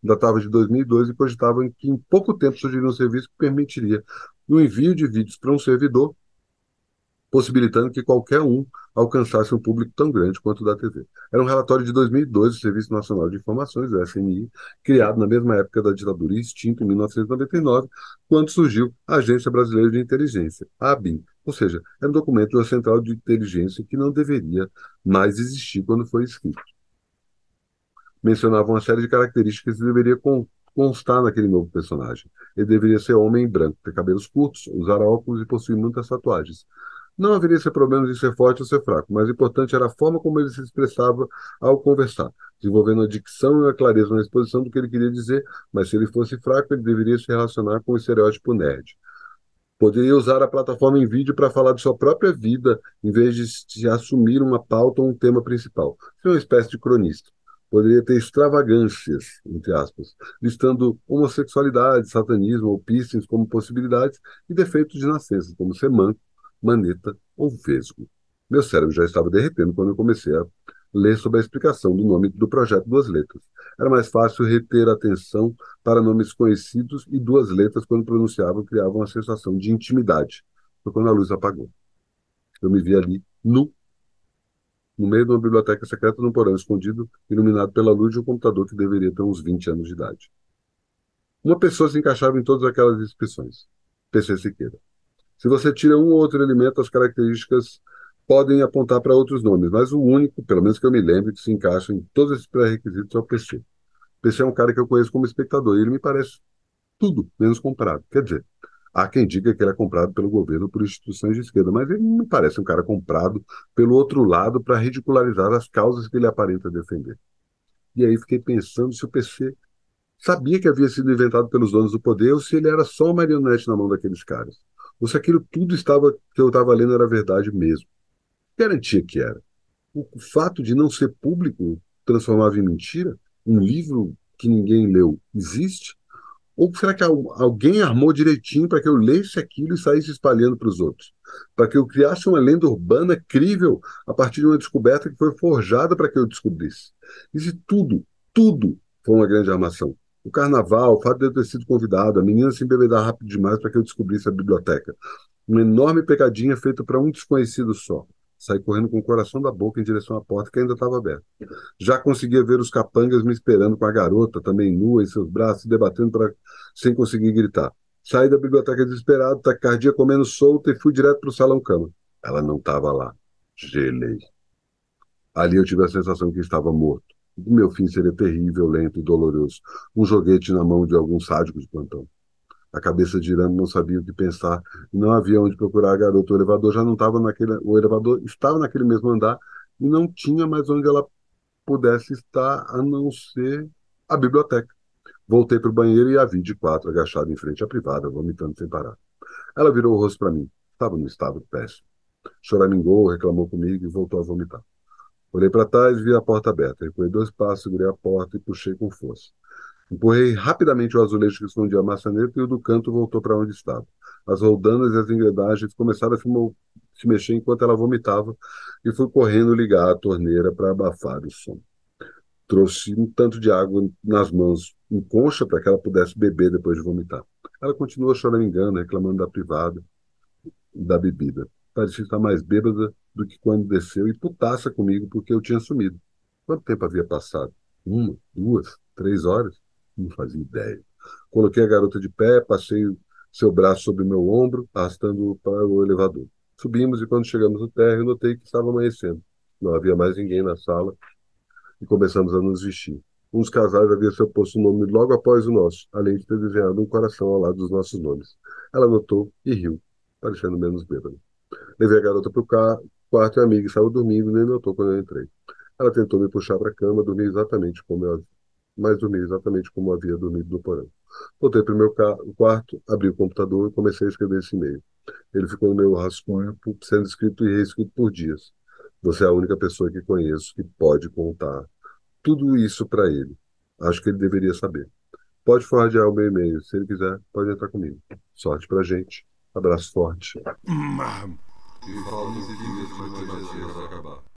Datava 0.04 0.40
de 0.40 0.50
2002 0.50 1.10
e 1.10 1.14
cogitava 1.14 1.62
que 1.78 1.90
em 1.90 1.98
pouco 2.10 2.34
tempo 2.34 2.58
surgiria 2.58 2.88
um 2.88 2.92
serviço 2.92 3.30
que 3.30 3.38
permitiria 3.38 4.04
o 4.48 4.60
envio 4.60 4.96
de 4.96 5.08
vídeos 5.08 5.38
para 5.38 5.54
um 5.54 5.60
servidor 5.60 6.14
possibilitando 7.36 7.92
que 7.92 8.02
qualquer 8.02 8.42
um 8.42 8.66
alcançasse 8.96 9.54
um 9.54 9.60
público 9.60 9.92
tão 9.94 10.10
grande 10.10 10.40
quanto 10.40 10.62
o 10.62 10.64
da 10.64 10.74
TV. 10.74 11.06
Era 11.34 11.44
um 11.44 11.46
relatório 11.46 11.86
de 11.86 11.92
2002 11.92 12.54
do 12.54 12.60
Serviço 12.62 12.94
Nacional 12.94 13.30
de 13.30 13.36
Informações, 13.36 13.92
o 13.92 14.02
SNI, 14.02 14.50
criado 14.82 15.20
na 15.20 15.28
mesma 15.28 15.58
época 15.58 15.84
da 15.84 15.92
ditadura 15.92 16.34
e 16.34 16.40
extinto 16.40 16.82
em 16.82 16.88
1999, 16.88 17.90
quando 18.26 18.50
surgiu 18.52 18.96
a 19.06 19.18
Agência 19.18 19.52
Brasileira 19.52 19.92
de 19.92 20.00
Inteligência, 20.00 20.66
a 20.80 20.92
ABIN. 20.94 21.22
Ou 21.44 21.52
seja, 21.52 21.82
era 22.02 22.10
um 22.10 22.14
documento 22.14 22.58
da 22.58 22.64
Central 22.64 23.02
de 23.02 23.12
Inteligência 23.12 23.84
que 23.84 23.98
não 23.98 24.14
deveria 24.14 24.72
mais 25.04 25.38
existir 25.38 25.84
quando 25.84 26.06
foi 26.06 26.24
escrito. 26.24 26.64
mencionava 28.24 28.72
uma 28.72 28.80
série 28.80 29.02
de 29.02 29.10
características 29.10 29.78
que 29.78 29.84
deveria 29.84 30.18
constar 30.74 31.22
naquele 31.22 31.50
novo 31.50 31.70
personagem. 31.70 32.32
Ele 32.56 32.66
deveria 32.66 32.98
ser 32.98 33.16
homem 33.16 33.46
branco, 33.46 33.78
ter 33.84 33.94
cabelos 33.94 34.26
curtos, 34.26 34.68
usar 34.68 35.02
óculos 35.02 35.42
e 35.42 35.46
possuir 35.46 35.78
muitas 35.78 36.08
tatuagens. 36.08 36.66
Não 37.18 37.34
haveria 37.34 37.56
esse 37.56 37.72
problema 37.72 38.06
de 38.06 38.20
ser 38.20 38.36
forte 38.36 38.62
ou 38.62 38.68
ser 38.68 38.84
fraco, 38.84 39.14
mas 39.14 39.28
o 39.28 39.32
importante 39.32 39.74
era 39.74 39.86
a 39.86 39.90
forma 39.90 40.20
como 40.20 40.40
ele 40.40 40.50
se 40.50 40.62
expressava 40.62 41.26
ao 41.62 41.80
conversar, 41.80 42.30
desenvolvendo 42.60 43.04
a 43.04 43.08
dicção 43.08 43.64
e 43.64 43.70
a 43.70 43.74
clareza 43.74 44.14
na 44.14 44.22
exposição 44.22 44.62
do 44.62 44.70
que 44.70 44.78
ele 44.78 44.90
queria 44.90 45.10
dizer, 45.10 45.44
mas 45.72 45.90
se 45.90 45.96
ele 45.96 46.08
fosse 46.08 46.38
fraco, 46.40 46.74
ele 46.74 46.84
deveria 46.84 47.18
se 47.18 47.26
relacionar 47.28 47.82
com 47.84 47.94
o 47.94 47.98
estereótipo 47.98 48.54
nerd. 48.54 48.98
Poderia 49.80 50.16
usar 50.16 50.42
a 50.42 50.48
plataforma 50.48 51.00
em 51.00 51.08
vídeo 51.08 51.36
para 51.36 51.50
falar 51.50 51.74
de 51.74 51.82
sua 51.82 51.98
própria 51.98 52.34
vida, 52.34 52.80
em 53.04 53.12
vez 53.12 53.36
de 53.36 53.88
assumir 53.90 54.42
uma 54.42 54.62
pauta 54.62 55.02
ou 55.02 55.10
um 55.10 55.14
tema 55.14 55.42
principal. 55.44 55.98
Ser 56.22 56.30
uma 56.30 56.38
espécie 56.38 56.70
de 56.70 56.80
cronista. 56.80 57.30
Poderia 57.70 58.04
ter 58.04 58.16
extravagâncias, 58.18 59.42
entre 59.46 59.74
aspas, 59.74 60.16
listando 60.42 60.98
homossexualidade, 61.08 62.10
satanismo 62.10 62.70
ou 62.70 62.80
piercings 62.80 63.26
como 63.26 63.48
possibilidades 63.48 64.20
e 64.50 64.54
defeitos 64.54 65.00
de 65.00 65.08
nascença, 65.08 65.54
como 65.58 65.76
ser 65.76 65.90
manco, 65.90 66.20
maneta 66.66 67.16
ou 67.38 67.50
vesgo. 67.50 68.08
Meu 68.50 68.64
cérebro 68.64 68.94
já 68.94 69.06
estava 69.06 69.30
derretendo 69.30 69.74
quando 69.74 69.90
eu 69.90 69.96
comecei 69.96 70.36
a 70.36 70.46
ler 70.94 71.18
sobre 71.18 71.40
a 71.40 71.42
explicação 71.42 71.96
do 71.96 72.04
nome 72.04 72.30
do 72.30 72.48
projeto 72.48 72.88
Duas 72.88 73.08
Letras. 73.08 73.44
Era 73.80 73.90
mais 73.90 74.08
fácil 74.08 74.46
reter 74.46 74.88
atenção 74.88 75.54
para 75.84 76.02
nomes 76.02 76.34
conhecidos 76.34 77.06
e 77.10 77.20
duas 77.20 77.50
letras, 77.50 77.86
quando 77.86 78.06
pronunciavam, 78.06 78.64
criavam 78.64 78.98
uma 78.98 79.08
sensação 79.08 79.58
de 79.58 79.72
intimidade. 79.72 80.44
Foi 80.84 80.94
quando 80.94 81.10
a 81.10 81.12
luz 81.12 81.32
apagou. 81.32 81.70
Eu 82.62 82.70
me 82.70 82.82
vi 82.82 82.96
ali, 82.96 83.22
nu, 83.44 83.74
no 84.98 85.08
meio 85.08 85.26
de 85.26 85.32
uma 85.32 85.42
biblioteca 85.42 85.86
secreta 85.86 86.22
num 86.22 86.32
porão 86.32 86.56
escondido, 86.56 87.10
iluminado 87.30 87.74
pela 87.74 87.92
luz 87.92 88.14
de 88.14 88.20
um 88.20 88.24
computador 88.24 88.66
que 88.66 88.76
deveria 88.76 89.12
ter 89.12 89.22
uns 89.22 89.42
20 89.42 89.72
anos 89.72 89.88
de 89.88 89.94
idade. 89.94 90.32
Uma 91.44 91.60
pessoa 91.60 91.90
se 91.90 92.00
encaixava 92.00 92.40
em 92.40 92.44
todas 92.44 92.68
aquelas 92.68 93.02
inscrições. 93.02 93.68
PC 94.10 94.38
Siqueira. 94.38 94.80
Se 95.38 95.48
você 95.48 95.74
tira 95.74 95.98
um 95.98 96.08
ou 96.08 96.20
outro 96.20 96.42
elemento, 96.42 96.80
as 96.80 96.90
características 96.90 97.82
podem 98.28 98.62
apontar 98.62 99.02
para 99.02 99.14
outros 99.14 99.44
nomes, 99.44 99.70
mas 99.70 99.92
o 99.92 100.02
único, 100.02 100.44
pelo 100.44 100.62
menos 100.62 100.80
que 100.80 100.86
eu 100.86 100.92
me 100.92 101.02
lembre, 101.02 101.34
que 101.34 101.40
se 101.40 101.52
encaixa 101.52 101.94
em 101.94 102.02
todos 102.14 102.34
esses 102.34 102.48
pré-requisitos 102.48 103.14
é 103.16 103.20
o 103.20 103.24
PC. 103.24 103.58
O 103.58 103.64
PC 104.22 104.42
é 104.42 104.46
um 104.46 104.54
cara 104.54 104.74
que 104.74 104.80
eu 104.80 104.88
conheço 104.88 105.12
como 105.12 105.26
espectador, 105.26 105.78
e 105.78 105.82
ele 105.82 105.92
me 105.92 106.00
parece 106.00 106.40
tudo 106.98 107.30
menos 107.38 107.60
comprado. 107.60 108.04
Quer 108.10 108.24
dizer, 108.24 108.46
há 108.94 109.08
quem 109.08 109.28
diga 109.28 109.54
que 109.54 109.62
ele 109.62 109.72
é 109.72 109.76
comprado 109.76 110.14
pelo 110.14 110.30
governo 110.30 110.70
por 110.70 110.82
instituições 110.82 111.36
de 111.36 111.42
esquerda, 111.42 111.72
mas 111.72 111.90
ele 111.90 112.02
não 112.02 112.20
me 112.20 112.28
parece 112.28 112.60
um 112.60 112.64
cara 112.64 112.82
comprado 112.82 113.44
pelo 113.76 113.94
outro 113.96 114.24
lado 114.24 114.64
para 114.64 114.80
ridicularizar 114.80 115.52
as 115.54 115.68
causas 115.68 116.08
que 116.08 116.18
ele 116.18 116.26
aparenta 116.26 116.72
defender. 116.72 117.20
E 117.96 118.06
aí 118.06 118.18
fiquei 118.18 118.40
pensando 118.40 118.94
se 118.94 119.06
o 119.06 119.10
PC 119.10 119.56
sabia 120.18 120.60
que 120.60 120.68
havia 120.68 120.88
sido 120.90 121.12
inventado 121.12 121.50
pelos 121.50 121.72
donos 121.72 121.92
do 121.92 122.00
poder 122.00 122.34
ou 122.34 122.40
se 122.40 122.56
ele 122.56 122.70
era 122.70 122.84
só 122.84 123.06
uma 123.06 123.16
marionete 123.16 123.68
na 123.68 123.76
mão 123.76 123.88
daqueles 123.88 124.24
caras 124.24 124.58
ou 125.00 125.08
se 125.08 125.18
aquilo 125.18 125.46
tudo 125.52 125.76
estava 125.76 126.12
que 126.34 126.42
eu 126.42 126.48
estava 126.48 126.74
lendo 126.74 126.94
era 126.94 127.08
verdade 127.08 127.52
mesmo. 127.52 127.88
Garantia 128.58 129.04
que 129.04 129.20
era. 129.20 129.42
O 129.94 130.20
fato 130.20 130.62
de 130.62 130.76
não 130.76 130.90
ser 130.90 131.14
público 131.22 131.82
transformava 132.06 132.58
em 132.58 132.64
mentira? 132.64 133.18
Um 133.46 133.60
livro 133.60 134.16
que 134.38 134.48
ninguém 134.48 134.92
leu 134.92 135.20
existe? 135.34 135.96
Ou 136.56 136.74
será 136.74 136.94
que 136.94 137.04
alguém 137.04 137.82
armou 137.82 138.14
direitinho 138.14 138.68
para 138.68 138.82
que 138.82 138.88
eu 138.88 138.96
lesse 138.96 139.38
aquilo 139.38 139.76
e 139.76 139.78
saísse 139.78 140.12
espalhando 140.12 140.56
para 140.56 140.70
os 140.70 140.80
outros? 140.80 141.14
Para 141.54 141.68
que 141.68 141.78
eu 141.78 141.86
criasse 141.86 142.30
uma 142.30 142.40
lenda 142.40 142.66
urbana 142.66 143.22
crível 143.28 143.82
a 144.08 144.14
partir 144.14 144.40
de 144.40 144.48
uma 144.48 144.58
descoberta 144.58 145.10
que 145.10 145.18
foi 145.18 145.38
forjada 145.38 145.96
para 145.96 146.10
que 146.10 146.18
eu 146.18 146.26
descobrisse? 146.26 146.92
E 147.34 147.40
se 147.42 147.54
tudo, 147.68 148.06
tudo 148.34 148.80
foi 149.06 149.16
uma 149.16 149.28
grande 149.28 149.52
armação? 149.52 149.98
O 150.26 150.32
carnaval, 150.32 150.96
o 150.96 151.02
fato 151.02 151.20
de 151.20 151.26
eu 151.26 151.34
ter 151.34 151.46
sido 151.46 151.68
convidado, 151.68 152.20
a 152.20 152.24
menina 152.24 152.50
se 152.50 152.64
embebedar 152.64 153.06
rápido 153.06 153.28
demais 153.28 153.60
para 153.60 153.70
que 153.70 153.78
eu 153.78 153.84
descobrisse 153.84 154.28
a 154.28 154.32
biblioteca. 154.32 154.96
Uma 155.48 155.62
enorme 155.62 156.02
pegadinha 156.02 156.58
feita 156.58 156.84
para 156.84 157.00
um 157.00 157.12
desconhecido 157.12 157.76
só. 157.76 158.08
Saí 158.36 158.60
correndo 158.60 158.90
com 158.90 158.98
o 158.98 159.04
coração 159.04 159.40
da 159.40 159.52
boca 159.52 159.80
em 159.80 159.84
direção 159.84 160.18
à 160.18 160.26
porta 160.26 160.50
que 160.52 160.60
ainda 160.60 160.74
estava 160.74 160.98
aberta. 160.98 161.24
Já 161.80 162.00
conseguia 162.00 162.44
ver 162.44 162.60
os 162.60 162.72
capangas 162.72 163.24
me 163.24 163.32
esperando 163.32 163.78
com 163.78 163.86
a 163.86 163.92
garota, 163.92 164.42
também 164.42 164.76
nua, 164.76 165.04
em 165.04 165.06
seus 165.06 165.30
braços, 165.30 165.66
debatendo 165.66 166.10
pra... 166.10 166.32
sem 166.74 166.96
conseguir 166.96 167.32
gritar. 167.32 167.72
Saí 168.04 168.28
da 168.28 168.38
biblioteca 168.38 168.84
desesperado, 168.84 169.42
taquicardia 169.42 169.94
comendo 169.94 170.26
solta 170.26 170.72
e 170.72 170.80
fui 170.80 170.92
direto 170.92 171.20
para 171.20 171.30
o 171.30 171.34
salão-cama. 171.34 171.90
Ela 172.24 172.42
não 172.42 172.58
estava 172.58 172.92
lá. 172.92 173.14
Gelei. 173.56 174.18
Ali 175.36 175.58
eu 175.58 175.64
tive 175.64 175.86
a 175.86 175.88
sensação 175.88 176.32
que 176.32 176.40
estava 176.40 176.74
morto. 176.74 177.06
O 177.38 177.54
meu 177.54 177.70
fim 177.70 177.88
seria 177.88 178.14
terrível, 178.14 178.68
lento 178.68 179.00
e 179.00 179.04
doloroso. 179.04 179.60
Um 179.96 180.06
joguete 180.06 180.54
na 180.54 180.64
mão 180.64 180.86
de 180.86 180.96
algum 180.96 181.20
sádico 181.20 181.60
de 181.60 181.68
plantão. 181.68 182.08
A 182.72 182.80
cabeça 182.80 183.22
girando, 183.22 183.56
não 183.56 183.66
sabia 183.66 184.00
o 184.00 184.04
que 184.04 184.14
pensar. 184.14 184.62
Não 184.92 185.12
havia 185.12 185.42
onde 185.42 185.56
procurar 185.56 185.94
a 185.94 185.98
garota. 185.98 186.34
O 186.34 186.38
elevador 186.38 186.74
já 186.74 186.84
não 186.84 186.94
estava 186.94 187.20
naquele. 187.20 187.58
O 187.64 187.78
elevador 187.78 188.22
estava 188.24 188.60
naquele 188.60 188.86
mesmo 188.86 189.10
andar 189.10 189.38
e 189.80 189.88
não 189.88 190.08
tinha 190.08 190.48
mais 190.48 190.70
onde 190.70 190.88
ela 190.88 191.06
pudesse 191.66 192.14
estar 192.14 192.66
a 192.70 192.82
não 192.82 193.12
ser 193.12 193.70
a 194.08 194.16
biblioteca. 194.16 194.74
Voltei 195.28 195.60
para 195.60 195.70
o 195.70 195.74
banheiro 195.74 196.12
e 196.12 196.18
a 196.18 196.26
vi 196.26 196.42
de 196.42 196.54
quatro, 196.56 196.90
agachada 196.90 197.32
em 197.32 197.36
frente 197.36 197.64
à 197.64 197.68
privada, 197.68 198.10
vomitando 198.10 198.56
sem 198.58 198.68
parar. 198.68 198.96
Ela 199.58 199.72
virou 199.72 199.94
o 199.94 199.98
rosto 199.98 200.20
para 200.20 200.32
mim. 200.32 200.50
Estava 200.74 200.96
num 200.98 201.08
estado 201.08 201.42
péssimo. 201.50 201.88
Choramingou, 202.42 203.10
reclamou 203.10 203.48
comigo 203.48 203.86
e 203.86 203.88
voltou 203.88 204.20
a 204.20 204.24
vomitar. 204.24 204.62
Olhei 205.36 205.50
para 205.50 205.66
trás 205.66 205.98
e 205.98 206.02
vi 206.02 206.16
a 206.16 206.22
porta 206.22 206.50
aberta. 206.50 206.86
Recuei 206.86 207.10
dois 207.10 207.30
passos, 207.30 207.64
segurei 207.64 207.86
a 207.90 207.94
porta 207.94 208.38
e 208.38 208.40
puxei 208.40 208.74
com 208.74 208.90
força. 208.90 209.32
Empurrei 209.92 210.32
rapidamente 210.32 210.96
o 210.96 211.04
azulejo 211.04 211.40
que 211.40 211.46
escondia 211.46 211.80
a 211.80 211.84
maçaneta 211.84 212.40
e 212.40 212.42
o 212.42 212.48
do 212.48 212.58
canto 212.58 212.90
voltou 212.90 213.22
para 213.22 213.38
onde 213.38 213.52
estava. 213.52 213.86
As 214.26 214.40
roldanas 214.40 214.94
e 214.94 214.98
as 214.98 215.10
engrenagens 215.10 215.74
começaram 215.74 216.14
a 216.14 216.18
se, 216.18 216.24
se 216.94 217.06
mexer 217.06 217.34
enquanto 217.34 217.66
ela 217.66 217.76
vomitava 217.76 218.34
e 218.86 218.94
fui 218.94 219.10
correndo 219.10 219.54
ligar 219.54 219.92
a 219.92 219.96
torneira 219.98 220.54
para 220.54 220.72
abafar 220.72 221.22
o 221.26 221.30
som. 221.30 221.60
Trouxe 222.48 222.96
um 222.98 223.06
tanto 223.06 223.38
de 223.38 223.52
água 223.52 223.86
nas 224.02 224.32
mãos, 224.32 224.74
em 224.90 225.02
concha, 225.02 225.46
para 225.46 225.62
que 225.62 225.68
ela 225.68 225.78
pudesse 225.78 226.18
beber 226.18 226.50
depois 226.50 226.78
de 226.78 226.84
vomitar. 226.84 227.26
Ela 227.62 227.74
continuou 227.74 228.16
choramingando, 228.16 228.80
reclamando 228.80 229.18
da 229.18 229.28
privada, 229.28 229.84
da 230.74 230.98
bebida. 230.98 231.46
Parecia 231.74 232.06
estar 232.06 232.20
mais 232.20 232.42
bêbada 232.42 232.94
do 233.16 233.26
que 233.26 233.40
quando 233.40 233.68
desceu 233.68 234.08
e 234.08 234.14
putaça 234.14 234.70
comigo 234.70 235.08
porque 235.10 235.34
eu 235.34 235.42
tinha 235.42 235.60
sumido. 235.60 236.00
Quanto 236.46 236.64
tempo 236.64 236.86
havia 236.86 237.04
passado? 237.04 237.54
Uma, 237.86 238.16
duas, 238.34 238.78
três 238.96 239.26
horas? 239.26 239.60
Não 239.98 240.10
fazia 240.12 240.42
ideia. 240.42 240.82
Coloquei 241.32 241.64
a 241.64 241.68
garota 241.68 242.00
de 242.00 242.10
pé, 242.10 242.42
passei 242.42 242.84
seu 243.32 243.52
braço 243.52 243.84
sobre 243.84 244.04
meu 244.04 244.28
ombro, 244.30 244.68
arrastando-o 244.74 245.36
para 245.38 245.66
o 245.66 245.84
elevador. 245.84 246.28
Subimos 246.60 247.02
e 247.02 247.08
quando 247.08 247.26
chegamos 247.26 247.62
no 247.62 247.70
térreo, 247.70 248.06
notei 248.06 248.38
que 248.38 248.46
estava 248.46 248.70
amanhecendo. 248.70 249.22
Não 249.62 249.74
havia 249.74 249.96
mais 249.96 250.18
ninguém 250.18 250.44
na 250.44 250.56
sala 250.56 250.94
e 251.82 251.86
começamos 251.86 252.34
a 252.34 252.40
nos 252.42 252.64
vestir. 252.64 253.02
Um 253.34 253.40
dos 253.42 253.50
casais 253.50 253.92
havia 253.92 254.12
seu 254.12 254.30
posto 254.30 254.58
o 254.58 254.62
nome 254.62 254.90
logo 254.90 255.14
após 255.14 255.46
o 255.46 255.52
nosso, 255.52 255.88
além 255.92 256.18
de 256.18 256.26
ter 256.26 256.38
desenhado 256.40 256.82
um 256.82 256.86
coração 256.86 257.28
ao 257.28 257.40
lado 257.40 257.58
dos 257.58 257.70
nossos 257.70 258.00
nomes. 258.00 258.38
Ela 258.74 258.88
notou 258.88 259.32
e 259.44 259.54
riu, 259.54 259.82
parecendo 260.22 260.58
menos 260.58 260.86
bêbada. 260.86 261.16
Levei 261.78 261.98
a 261.98 262.02
garota 262.02 262.30
para 262.30 262.42
o 262.42 262.46
quarto 263.10 263.40
e 263.40 263.42
a 263.42 263.44
amiga 263.44 263.68
estava 263.68 263.90
dormindo, 263.90 264.32
nem 264.32 264.46
notou 264.46 264.76
quando 264.76 264.94
eu 264.94 265.00
entrei. 265.00 265.28
Ela 265.80 265.92
tentou 265.92 266.20
me 266.20 266.30
puxar 266.30 266.58
para 266.58 266.72
a 266.72 266.74
cama, 266.74 267.04
dormi 267.04 267.24
exatamente 267.24 267.84
como 267.84 268.06
eu, 268.06 268.24
mas 268.78 268.98
dormi 268.98 269.20
exatamente 269.20 269.72
como 269.72 269.94
havia 269.94 270.18
dormido 270.18 270.50
no 270.50 270.62
porão. 270.62 270.88
Voltei 271.40 271.64
para 271.64 271.74
o 271.74 271.78
meu 271.78 271.94
quarto, 272.36 272.82
abri 272.88 273.10
o 273.10 273.16
computador 273.16 273.70
e 273.70 273.74
comecei 273.74 274.08
a 274.08 274.10
escrever 274.10 274.40
esse 274.40 274.56
e-mail. 274.56 274.82
Ele 275.34 275.48
ficou 275.48 275.70
no 275.70 275.76
meu 275.76 275.94
rascunho, 275.94 276.58
sendo 276.82 277.04
escrito 277.04 277.48
e 277.48 277.56
reescrito 277.56 277.92
por 277.96 278.12
dias. 278.12 278.52
Você 279.02 279.24
é 279.24 279.28
a 279.28 279.32
única 279.32 279.56
pessoa 279.56 279.92
que 279.92 280.02
conheço 280.02 280.54
que 280.56 280.64
pode 280.64 281.10
contar 281.10 281.66
tudo 282.24 282.58
isso 282.58 282.88
para 282.88 283.08
ele. 283.08 283.38
Acho 283.82 284.02
que 284.02 284.10
ele 284.10 284.18
deveria 284.18 284.54
saber. 284.54 284.90
Pode 285.44 285.64
forradear 285.66 286.10
o 286.10 286.14
meu 286.14 286.26
e-mail. 286.26 286.60
Se 286.62 286.76
ele 286.76 286.88
quiser, 286.88 287.20
pode 287.32 287.52
entrar 287.52 287.68
comigo. 287.68 288.00
Sorte 288.34 288.68
pra 288.68 288.82
gente. 288.82 289.26
Abraço 289.54 289.92
forte. 289.92 290.42
E 291.88 291.94
faltam 292.10 292.34
dias 292.58 292.90
para 292.90 293.06
o 293.06 293.86
acabar. 293.86 294.26